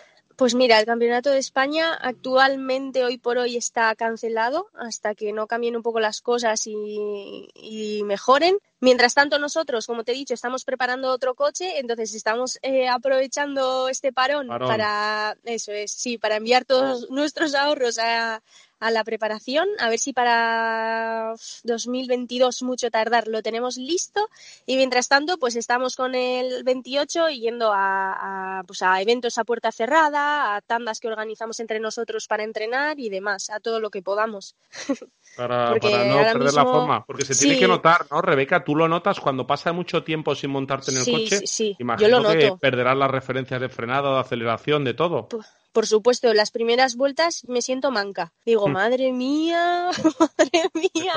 Pues 0.42 0.56
mira, 0.56 0.80
el 0.80 0.86
Campeonato 0.86 1.30
de 1.30 1.38
España 1.38 1.94
actualmente, 1.94 3.04
hoy 3.04 3.16
por 3.16 3.38
hoy, 3.38 3.56
está 3.56 3.94
cancelado 3.94 4.66
hasta 4.74 5.14
que 5.14 5.32
no 5.32 5.46
cambien 5.46 5.76
un 5.76 5.84
poco 5.84 6.00
las 6.00 6.20
cosas 6.20 6.66
y, 6.66 8.02
mejoren. 8.04 8.58
Mientras 8.80 9.14
tanto, 9.14 9.38
nosotros, 9.38 9.86
como 9.86 10.02
te 10.02 10.10
he 10.10 10.16
dicho, 10.16 10.34
estamos 10.34 10.64
preparando 10.64 11.12
otro 11.12 11.36
coche, 11.36 11.78
entonces 11.78 12.12
estamos 12.14 12.58
eh, 12.62 12.88
aprovechando 12.88 13.88
este 13.88 14.12
parón, 14.12 14.48
para, 14.48 15.36
eso 15.44 15.70
es, 15.70 15.92
sí, 15.92 16.18
para 16.18 16.34
enviar 16.34 16.64
todos 16.64 17.08
nuestros 17.08 17.54
ahorros 17.54 18.00
a, 18.00 18.42
a 18.82 18.90
la 18.90 19.04
preparación, 19.04 19.68
a 19.78 19.88
ver 19.88 20.00
si 20.00 20.12
para 20.12 21.34
2022 21.62 22.64
mucho 22.64 22.90
tardar 22.90 23.28
lo 23.28 23.40
tenemos 23.40 23.76
listo 23.76 24.28
y 24.66 24.74
mientras 24.74 25.06
tanto 25.06 25.38
pues 25.38 25.54
estamos 25.54 25.94
con 25.94 26.16
el 26.16 26.64
28 26.64 27.28
yendo 27.28 27.70
a, 27.72 28.64
pues 28.66 28.82
a 28.82 29.00
eventos 29.00 29.38
a 29.38 29.44
puerta 29.44 29.70
cerrada, 29.70 30.56
a 30.56 30.60
tandas 30.62 30.98
que 30.98 31.06
organizamos 31.06 31.60
entre 31.60 31.78
nosotros 31.78 32.26
para 32.26 32.42
entrenar 32.42 32.98
y 32.98 33.08
demás, 33.08 33.50
a 33.50 33.60
todo 33.60 33.78
lo 33.78 33.88
que 33.90 34.02
podamos. 34.02 34.56
Para, 35.34 35.70
no 35.70 35.80
perder 35.80 36.52
la 36.52 36.64
forma, 36.64 37.06
porque 37.06 37.24
se 37.24 37.34
tiene 37.34 37.58
que 37.58 37.66
notar, 37.66 38.04
¿no? 38.10 38.20
Rebeca, 38.20 38.62
tú 38.62 38.76
lo 38.76 38.86
notas 38.86 39.18
cuando 39.18 39.46
pasa 39.46 39.72
mucho 39.72 40.04
tiempo 40.04 40.34
sin 40.34 40.50
montarte 40.50 40.90
en 40.90 40.98
el 40.98 41.04
coche. 41.06 41.38
Sí, 41.38 41.46
sí, 41.46 41.76
Imagino 41.78 42.06
yo 42.06 42.16
lo 42.16 42.22
noto. 42.22 42.38
que 42.38 42.52
perderás 42.60 42.98
las 42.98 43.10
referencias 43.10 43.58
de 43.58 43.70
frenado, 43.70 44.12
de 44.12 44.20
aceleración, 44.20 44.84
de 44.84 44.92
todo. 44.92 45.28
Por 45.72 45.86
supuesto, 45.86 46.32
las 46.34 46.50
primeras 46.50 46.96
vueltas 46.96 47.42
me 47.48 47.62
siento 47.62 47.90
manca. 47.90 48.32
Digo, 48.44 48.68
hmm. 48.68 48.72
madre 48.72 49.12
mía, 49.12 49.90
madre 50.20 50.70
mía, 50.74 51.14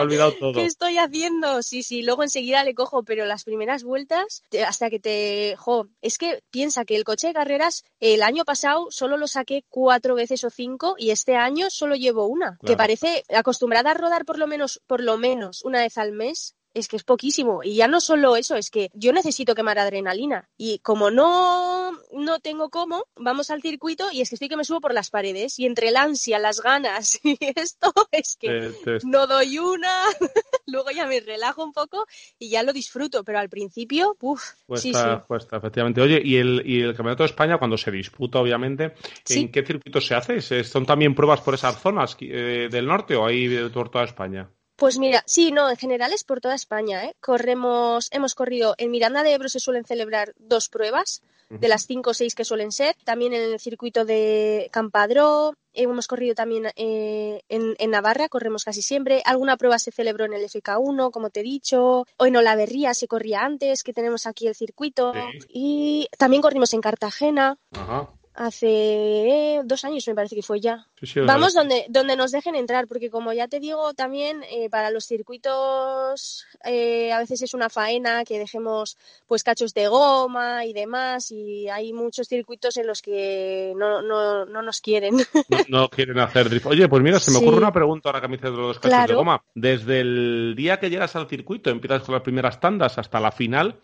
¿qué 0.53 0.65
estoy 0.65 0.97
haciendo? 0.97 1.61
Sí, 1.61 1.83
sí, 1.83 2.01
luego 2.01 2.23
enseguida 2.23 2.63
le 2.63 2.73
cojo, 2.73 3.03
pero 3.03 3.25
las 3.25 3.43
primeras 3.43 3.83
vueltas, 3.83 4.43
hasta 4.65 4.89
que 4.89 4.99
te... 4.99 5.55
Jo, 5.57 5.87
es 6.01 6.17
que 6.17 6.41
piensa 6.51 6.85
que 6.85 6.95
el 6.95 7.03
coche 7.03 7.27
de 7.27 7.33
carreras, 7.33 7.83
el 7.99 8.23
año 8.23 8.45
pasado 8.45 8.87
solo 8.89 9.17
lo 9.17 9.27
saqué 9.27 9.63
cuatro 9.69 10.15
veces 10.15 10.43
o 10.43 10.49
cinco 10.49 10.95
y 10.97 11.11
este 11.11 11.35
año 11.35 11.69
solo 11.69 11.95
llevo 11.95 12.25
una, 12.25 12.57
que 12.65 12.77
parece 12.77 13.23
acostumbrada 13.29 13.91
a 13.91 13.93
rodar 13.93 14.25
por 14.25 14.37
lo 14.37 14.47
menos, 14.47 14.81
por 14.87 15.01
lo 15.01 15.17
menos 15.17 15.63
una 15.63 15.79
vez 15.79 15.97
al 15.97 16.11
mes 16.11 16.55
es 16.75 16.89
que 16.89 16.97
es 16.97 17.03
poquísimo. 17.03 17.63
Y 17.63 17.75
ya 17.75 17.87
no 17.87 18.01
solo 18.01 18.35
eso, 18.35 18.55
es 18.55 18.69
que 18.69 18.91
yo 18.93 19.13
necesito 19.13 19.55
quemar 19.55 19.79
adrenalina. 19.79 20.49
Y 20.57 20.79
como 20.79 21.09
no, 21.09 21.93
no 22.11 22.39
tengo 22.41 22.69
cómo, 22.69 23.05
vamos 23.15 23.49
al 23.49 23.61
circuito 23.61 24.11
y 24.11 24.21
es 24.21 24.29
que 24.29 24.35
estoy 24.35 24.49
que 24.49 24.57
me 24.57 24.65
subo 24.65 24.81
por 24.81 24.93
las 24.93 25.09
paredes. 25.09 25.57
Y 25.57 25.65
entre 25.65 25.87
el 25.87 25.95
ansia, 25.95 26.37
las 26.37 26.61
ganas 26.61 27.19
y 27.23 27.37
esto, 27.55 27.93
es 28.11 28.35
que 28.37 28.71
no 29.05 29.25
doy 29.25 29.57
una, 29.57 30.03
luego 30.67 30.91
ya 30.91 31.07
me 31.07 31.21
relajo 31.21 31.63
un 31.63 31.71
poco 31.71 32.05
y 32.37 32.49
ya 32.49 32.61
lo 32.61 32.73
disfruto. 32.73 33.23
Pero 33.23 33.39
al 33.39 33.49
principio, 33.49 34.17
uff, 34.19 34.43
sí, 34.75 34.93
sí. 34.93 34.99
Cuesta, 35.27 35.57
efectivamente. 35.57 36.01
Oye, 36.01 36.21
¿y 36.23 36.35
el, 36.35 36.61
¿y 36.65 36.81
el 36.81 36.93
Campeonato 36.93 37.23
de 37.23 37.27
España, 37.27 37.57
cuando 37.57 37.77
se 37.77 37.89
disputa, 37.89 38.39
obviamente, 38.39 38.93
en 39.29 39.49
qué 39.49 39.65
circuito 39.65 40.01
se 40.01 40.13
hace? 40.13 40.41
¿Son 40.65 40.85
también 40.85 41.15
pruebas 41.15 41.39
por 41.39 41.53
esas 41.53 41.79
zonas 41.79 42.17
eh, 42.19 42.67
del 42.69 42.85
norte 42.85 43.15
o 43.15 43.25
hay 43.25 43.69
por 43.69 43.89
toda 43.89 44.03
España? 44.03 44.49
Pues 44.75 44.97
mira, 44.97 45.23
sí, 45.25 45.51
no, 45.51 45.69
en 45.69 45.77
general 45.77 46.11
es 46.11 46.23
por 46.23 46.41
toda 46.41 46.55
España. 46.55 47.05
¿eh? 47.05 47.15
Corremos, 47.21 48.09
hemos 48.11 48.35
corrido 48.35 48.75
en 48.77 48.91
Miranda 48.91 49.23
de 49.23 49.33
Ebro 49.33 49.49
se 49.49 49.59
suelen 49.59 49.85
celebrar 49.85 50.33
dos 50.37 50.69
pruebas 50.69 51.21
de 51.49 51.67
las 51.67 51.85
cinco 51.85 52.09
o 52.09 52.13
seis 52.13 52.35
que 52.35 52.43
suelen 52.43 52.71
ser. 52.71 52.95
También 53.03 53.33
en 53.33 53.41
el 53.53 53.59
circuito 53.59 54.03
de 54.03 54.67
Campadró, 54.71 55.55
hemos 55.73 56.07
corrido 56.07 56.35
también 56.35 56.67
eh, 56.75 57.41
en, 57.47 57.91
Navarra, 57.91 58.27
corremos 58.29 58.63
casi 58.63 58.81
siempre. 58.81 59.21
Alguna 59.25 59.55
prueba 59.55 59.79
se 59.79 59.91
celebró 59.91 60.25
en 60.25 60.33
el 60.33 60.43
FK1, 60.43 61.11
como 61.11 61.29
te 61.29 61.41
he 61.41 61.43
dicho. 61.43 62.05
O 62.17 62.25
en 62.25 62.35
Olaverría 62.35 62.93
se 62.93 63.07
corría 63.07 63.45
antes, 63.45 63.83
que 63.83 63.93
tenemos 63.93 64.25
aquí 64.25 64.47
el 64.47 64.55
circuito. 64.55 65.13
Y 65.47 66.09
también 66.17 66.41
corrimos 66.41 66.73
en 66.73 66.81
Cartagena. 66.81 67.57
Ajá 67.71 68.09
hace 68.35 69.61
dos 69.63 69.83
años 69.85 70.07
me 70.07 70.15
parece 70.15 70.35
que 70.35 70.41
fue 70.41 70.59
ya. 70.59 70.85
Vamos 71.25 71.53
donde, 71.53 71.85
donde 71.89 72.15
nos 72.15 72.31
dejen 72.31 72.55
entrar, 72.55 72.87
porque 72.87 73.09
como 73.09 73.33
ya 73.33 73.47
te 73.47 73.59
digo, 73.59 73.93
también 73.93 74.43
eh, 74.49 74.69
para 74.69 74.91
los 74.91 75.05
circuitos 75.05 76.45
eh, 76.63 77.11
a 77.11 77.19
veces 77.19 77.41
es 77.41 77.53
una 77.53 77.69
faena 77.69 78.25
que 78.25 78.39
dejemos 78.39 78.97
pues 79.27 79.43
cachos 79.43 79.73
de 79.73 79.87
goma 79.87 80.65
y 80.65 80.73
demás, 80.73 81.31
y 81.31 81.69
hay 81.69 81.93
muchos 81.93 82.27
circuitos 82.27 82.77
en 82.77 82.87
los 82.87 83.01
que 83.01 83.73
no, 83.75 84.01
no, 84.01 84.45
no 84.45 84.61
nos 84.61 84.81
quieren. 84.81 85.15
No, 85.69 85.89
quieren 85.89 86.19
hacer 86.19 86.49
drift. 86.49 86.65
Oye, 86.67 86.87
pues 86.87 87.01
mira, 87.01 87.19
se 87.19 87.31
me 87.31 87.37
ocurre 87.37 87.57
una 87.57 87.71
pregunta 87.71 88.09
ahora 88.09 88.21
que 88.21 88.27
me 88.27 88.37
dices 88.37 88.51
de 88.51 88.57
los 88.57 88.79
cachos 88.79 89.07
de 89.07 89.15
goma. 89.15 89.43
Desde 89.53 90.01
el 90.01 90.53
día 90.55 90.79
que 90.79 90.89
llegas 90.89 91.15
al 91.15 91.27
circuito, 91.27 91.69
empiezas 91.69 92.03
con 92.03 92.13
las 92.13 92.21
primeras 92.21 92.59
tandas 92.59 92.97
hasta 92.97 93.19
la 93.19 93.31
final, 93.31 93.79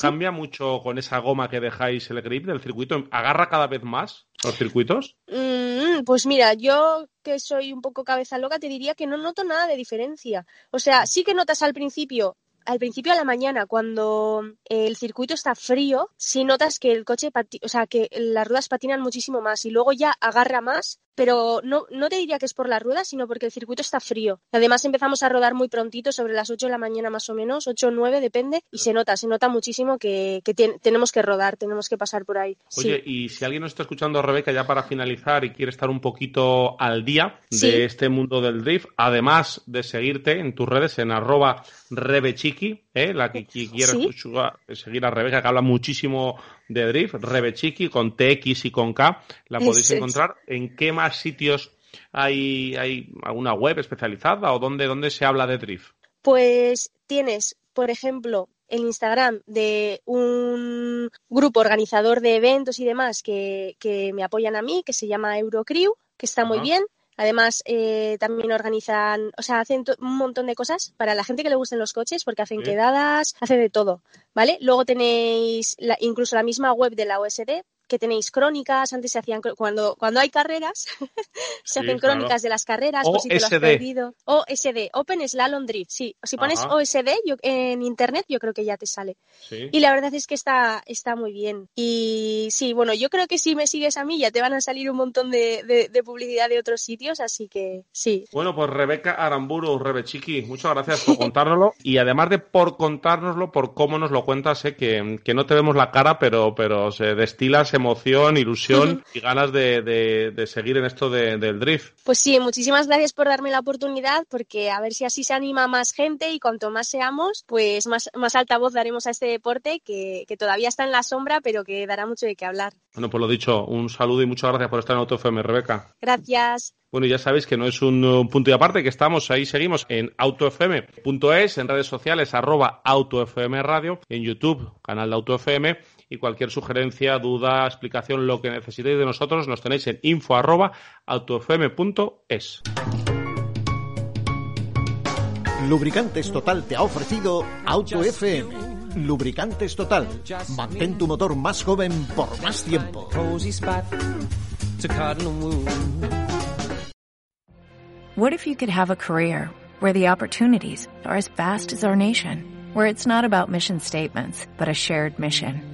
¿Cambia 0.00 0.30
mucho 0.30 0.80
con 0.82 0.98
esa 0.98 1.18
goma 1.18 1.48
que 1.48 1.60
dejáis 1.60 2.10
el 2.10 2.20
grip 2.22 2.46
del 2.46 2.60
circuito? 2.60 3.04
¿Agarra 3.10 3.48
cada 3.48 3.66
vez 3.66 3.82
más 3.82 3.93
los 4.42 4.56
circuitos? 4.56 5.16
Mm, 5.28 6.04
pues 6.04 6.26
mira, 6.26 6.54
yo 6.54 7.06
que 7.22 7.38
soy 7.38 7.72
un 7.72 7.80
poco 7.80 8.04
cabeza 8.04 8.38
loca 8.38 8.58
te 8.58 8.68
diría 8.68 8.94
que 8.94 9.06
no 9.06 9.16
noto 9.16 9.44
nada 9.44 9.66
de 9.66 9.76
diferencia. 9.76 10.46
O 10.70 10.78
sea, 10.78 11.06
sí 11.06 11.24
que 11.24 11.34
notas 11.34 11.62
al 11.62 11.74
principio 11.74 12.36
al 12.66 12.78
principio 12.78 13.12
a 13.12 13.16
la 13.16 13.24
mañana, 13.24 13.66
cuando 13.66 14.42
el 14.64 14.96
circuito 14.96 15.34
está 15.34 15.54
frío, 15.54 16.10
sí 16.16 16.44
notas 16.44 16.78
que 16.78 16.92
el 16.92 17.04
coche, 17.04 17.30
o 17.62 17.68
sea, 17.68 17.86
que 17.86 18.08
las 18.12 18.48
ruedas 18.48 18.68
patinan 18.68 19.02
muchísimo 19.02 19.40
más 19.40 19.64
y 19.66 19.70
luego 19.70 19.92
ya 19.92 20.14
agarra 20.20 20.60
más 20.60 21.00
pero 21.14 21.60
no, 21.62 21.86
no 21.90 22.08
te 22.08 22.16
diría 22.16 22.38
que 22.38 22.46
es 22.46 22.54
por 22.54 22.68
la 22.68 22.78
rueda, 22.78 23.04
sino 23.04 23.26
porque 23.26 23.46
el 23.46 23.52
circuito 23.52 23.82
está 23.82 24.00
frío. 24.00 24.40
Además 24.52 24.84
empezamos 24.84 25.22
a 25.22 25.28
rodar 25.28 25.54
muy 25.54 25.68
prontito, 25.68 26.12
sobre 26.12 26.34
las 26.34 26.50
8 26.50 26.66
de 26.66 26.72
la 26.72 26.78
mañana 26.78 27.10
más 27.10 27.28
o 27.30 27.34
menos, 27.34 27.66
8 27.66 27.88
o 27.88 27.90
9 27.90 28.20
depende, 28.20 28.62
y 28.70 28.78
se 28.78 28.92
nota, 28.92 29.16
se 29.16 29.26
nota 29.26 29.48
muchísimo 29.48 29.98
que, 29.98 30.42
tenemos 30.82 31.12
que 31.12 31.22
rodar, 31.22 31.56
tenemos 31.56 31.88
que 31.88 31.98
pasar 31.98 32.24
por 32.24 32.38
ahí. 32.38 32.56
Oye, 32.76 33.02
y 33.04 33.28
si 33.28 33.44
alguien 33.44 33.62
nos 33.62 33.72
está 33.72 33.82
escuchando, 33.82 34.22
Rebeca, 34.22 34.52
ya 34.52 34.66
para 34.66 34.82
finalizar 34.82 35.44
y 35.44 35.50
quiere 35.50 35.70
estar 35.70 35.88
un 35.90 36.00
poquito 36.00 36.80
al 36.80 37.04
día 37.04 37.40
de 37.50 37.84
este 37.84 38.08
mundo 38.08 38.40
del 38.40 38.62
drift, 38.62 38.86
además 38.96 39.62
de 39.66 39.82
seguirte 39.82 40.38
en 40.38 40.54
tus 40.54 40.68
redes 40.68 40.98
en 40.98 41.10
arroba 41.10 41.62
rebechiqui, 41.90 42.84
¿eh? 42.94 43.12
la 43.14 43.30
que 43.30 43.46
quiere 43.46 43.68
seguir 44.74 45.04
a 45.04 45.10
Rebeca, 45.10 45.42
que 45.42 45.48
habla 45.48 45.62
muchísimo 45.62 46.36
de 46.68 46.86
Drift, 46.86 47.14
Rebechiqui, 47.14 47.88
con 47.88 48.16
TX 48.16 48.64
y 48.64 48.70
con 48.70 48.92
K, 48.92 49.22
la 49.48 49.60
podéis 49.60 49.90
encontrar. 49.90 50.36
¿En 50.46 50.76
qué 50.76 50.92
más 50.92 51.16
sitios 51.16 51.72
hay, 52.12 52.74
hay 52.76 53.12
alguna 53.22 53.54
web 53.54 53.78
especializada 53.78 54.52
o 54.52 54.58
dónde, 54.58 54.86
dónde 54.86 55.10
se 55.10 55.24
habla 55.24 55.46
de 55.46 55.58
Drift? 55.58 55.92
Pues 56.22 56.90
tienes, 57.06 57.56
por 57.72 57.90
ejemplo, 57.90 58.48
el 58.68 58.80
Instagram 58.80 59.40
de 59.46 60.00
un 60.04 61.10
grupo 61.28 61.60
organizador 61.60 62.20
de 62.20 62.36
eventos 62.36 62.78
y 62.78 62.84
demás 62.84 63.22
que, 63.22 63.76
que 63.78 64.12
me 64.12 64.24
apoyan 64.24 64.56
a 64.56 64.62
mí, 64.62 64.82
que 64.84 64.92
se 64.92 65.06
llama 65.06 65.38
Eurocrew, 65.38 65.94
que 66.16 66.26
está 66.26 66.44
muy 66.44 66.60
bien. 66.60 66.84
Además, 67.16 67.62
eh, 67.64 68.16
también 68.18 68.52
organizan, 68.52 69.30
o 69.36 69.42
sea, 69.42 69.60
hacen 69.60 69.84
un 70.00 70.16
montón 70.16 70.46
de 70.46 70.54
cosas 70.54 70.94
para 70.96 71.14
la 71.14 71.24
gente 71.24 71.42
que 71.42 71.48
le 71.48 71.54
gusten 71.54 71.78
los 71.78 71.92
coches, 71.92 72.24
porque 72.24 72.42
hacen 72.42 72.62
quedadas, 72.62 73.34
hacen 73.40 73.60
de 73.60 73.70
todo, 73.70 74.02
¿vale? 74.34 74.58
Luego 74.60 74.84
tenéis 74.84 75.76
incluso 76.00 76.34
la 76.36 76.42
misma 76.42 76.72
web 76.72 76.94
de 76.94 77.04
la 77.04 77.20
OSD, 77.20 77.62
que 77.86 77.98
tenéis 77.98 78.30
crónicas, 78.30 78.92
antes 78.92 79.12
se 79.12 79.18
hacían, 79.18 79.40
cuando, 79.56 79.96
cuando 79.96 80.20
hay 80.20 80.30
carreras, 80.30 80.86
se 81.64 81.80
hacen 81.80 81.98
crónicas 81.98 82.42
de 82.42 82.48
las 82.48 82.64
carreras, 82.64 83.04
por 83.04 83.20
si 83.20 83.28
te 83.28 83.40
lo 83.40 83.46
has 83.46 83.50
perdido. 83.50 84.14
OSD, 84.24 84.90
Open 84.92 85.28
Slalom 85.28 85.66
Drift, 85.66 85.90
sí. 85.90 86.16
Si 86.22 86.36
pones 86.36 86.64
OSD 86.64 87.10
yo, 87.24 87.36
en 87.42 87.82
internet, 87.82 88.24
yo 88.28 88.38
creo 88.38 88.54
que 88.54 88.64
ya 88.64 88.76
te 88.76 88.86
sale. 88.86 89.16
Y 89.50 89.80
la 89.80 89.92
verdad 89.92 90.14
es 90.14 90.26
que 90.26 90.34
está, 90.34 90.82
está 90.86 91.16
muy 91.16 91.32
bien. 91.32 91.68
Y 91.74 92.48
sí, 92.50 92.72
bueno, 92.72 92.94
yo 92.94 93.10
creo 93.10 93.26
que 93.26 93.38
si 93.38 93.54
me 93.54 93.66
sigues 93.66 93.96
a 93.96 94.04
mí 94.04 94.18
ya 94.18 94.30
te 94.30 94.40
van 94.40 94.54
a 94.54 94.60
salir 94.60 94.90
un 94.90 94.96
montón 94.96 95.30
de, 95.30 95.88
de, 95.90 96.02
publicidad 96.04 96.48
de 96.48 96.58
otros 96.58 96.82
sitios, 96.82 97.20
así 97.20 97.48
que 97.48 97.82
sí. 97.92 98.24
Bueno, 98.32 98.54
pues 98.54 98.68
Rebeca 98.70 99.12
Aramburu, 99.12 99.78
Rebechiqui, 99.78 100.42
muchas 100.42 100.72
gracias 100.72 101.02
por 101.02 101.16
contárnoslo. 101.18 101.72
y 101.82 101.98
además 101.98 102.30
de 102.30 102.38
por 102.38 102.76
contárnoslo, 102.76 103.50
por 103.50 103.74
cómo 103.74 103.98
nos 103.98 104.10
lo 104.10 104.24
cuentas, 104.24 104.58
sé 104.58 104.76
que, 104.76 105.18
que 105.24 105.34
no 105.34 105.46
te 105.46 105.54
vemos 105.54 105.76
la 105.76 105.90
cara, 105.90 106.18
pero, 106.18 106.54
pero 106.54 106.90
se 106.90 107.14
destilas 107.14 107.73
emoción, 107.76 108.36
ilusión 108.36 109.04
y 109.12 109.20
ganas 109.20 109.52
de, 109.52 109.82
de, 109.82 110.46
seguir 110.46 110.76
en 110.76 110.84
esto 110.84 111.10
del 111.10 111.58
drift. 111.58 111.94
Pues 112.04 112.18
sí, 112.18 112.38
muchísimas 112.40 112.86
gracias 112.86 113.12
por 113.12 113.26
darme 113.26 113.50
la 113.50 113.60
oportunidad, 113.60 114.24
porque 114.28 114.70
a 114.70 114.80
ver 114.80 114.94
si 114.94 115.04
así 115.04 115.24
se 115.24 115.34
anima 115.34 115.66
más 115.66 115.92
gente 115.92 116.30
y 116.32 116.40
cuanto 116.40 116.70
más 116.70 116.88
seamos, 116.88 117.44
pues 117.46 117.86
más, 117.86 118.10
más 118.14 118.34
alta 118.36 118.58
voz 118.58 118.72
daremos 118.72 119.06
a 119.06 119.10
este 119.10 119.26
deporte 119.26 119.80
que, 119.80 120.24
que 120.28 120.36
todavía 120.36 120.68
está 120.68 120.84
en 120.84 120.92
la 120.92 121.02
sombra, 121.02 121.40
pero 121.40 121.64
que 121.64 121.86
dará 121.86 122.06
mucho 122.06 122.26
de 122.26 122.36
qué 122.36 122.44
hablar. 122.44 122.74
Bueno, 122.94 123.10
pues 123.10 123.20
lo 123.20 123.28
dicho, 123.28 123.64
un 123.64 123.88
saludo 123.88 124.22
y 124.22 124.26
muchas 124.26 124.50
gracias 124.50 124.70
por 124.70 124.78
estar 124.78 124.94
en 124.94 125.00
AutoFM, 125.00 125.42
Rebeca. 125.42 125.94
Gracias. 126.00 126.74
Bueno, 126.94 127.08
ya 127.08 127.18
sabéis 127.18 127.48
que 127.48 127.56
no 127.56 127.66
es 127.66 127.82
un, 127.82 128.28
punto 128.30 128.50
y 128.50 128.52
aparte, 128.52 128.84
que 128.84 128.88
estamos 128.88 129.28
ahí, 129.32 129.46
seguimos 129.46 129.84
en 129.88 130.14
autofm.es, 130.16 131.58
en 131.58 131.66
redes 131.66 131.88
sociales, 131.88 132.34
arroba 132.34 132.82
autofm 132.84 133.52
radio, 133.62 133.98
en 134.08 134.22
YouTube, 134.22 134.70
canal 134.80 135.10
de 135.10 135.16
autofm, 135.16 135.76
y 136.08 136.18
cualquier 136.18 136.50
sugerencia, 136.50 137.18
duda, 137.18 137.66
explicación, 137.66 138.26
lo 138.26 138.40
que 138.40 138.50
necesitéis 138.50 138.98
de 138.98 139.04
nosotros, 139.04 139.48
nos 139.48 139.60
tenéis 139.60 139.86
en 139.86 139.98
info 140.02 140.36
arroba 140.36 140.72
autofm.es. 141.06 142.62
Lubricantes 145.68 146.30
Total 146.30 146.64
te 146.64 146.76
ha 146.76 146.82
ofrecido 146.82 147.44
Auto 147.64 148.02
FM. 148.02 148.74
Lubricantes 148.96 149.74
Total. 149.74 150.06
Mantén 150.56 150.98
tu 150.98 151.06
motor 151.06 151.34
más 151.34 151.64
joven 151.64 152.06
por 152.14 152.28
más 152.42 152.62
tiempo. 152.64 153.08
What 158.16 158.32
if 158.32 158.46
you 158.46 158.54
could 158.54 158.68
have 158.68 158.90
a 158.90 158.96
career 158.96 159.50
where 159.80 159.92
the 159.92 160.08
opportunities 160.08 160.86
are 161.04 161.16
as 161.16 161.28
vast 161.28 161.72
as 161.72 161.82
our 161.82 161.96
nation, 161.96 162.44
where 162.74 162.86
it's 162.86 163.06
not 163.06 163.24
about 163.24 163.50
mission 163.50 163.80
statements, 163.80 164.46
but 164.56 164.68
a 164.68 164.74
shared 164.74 165.18
mission? 165.18 165.73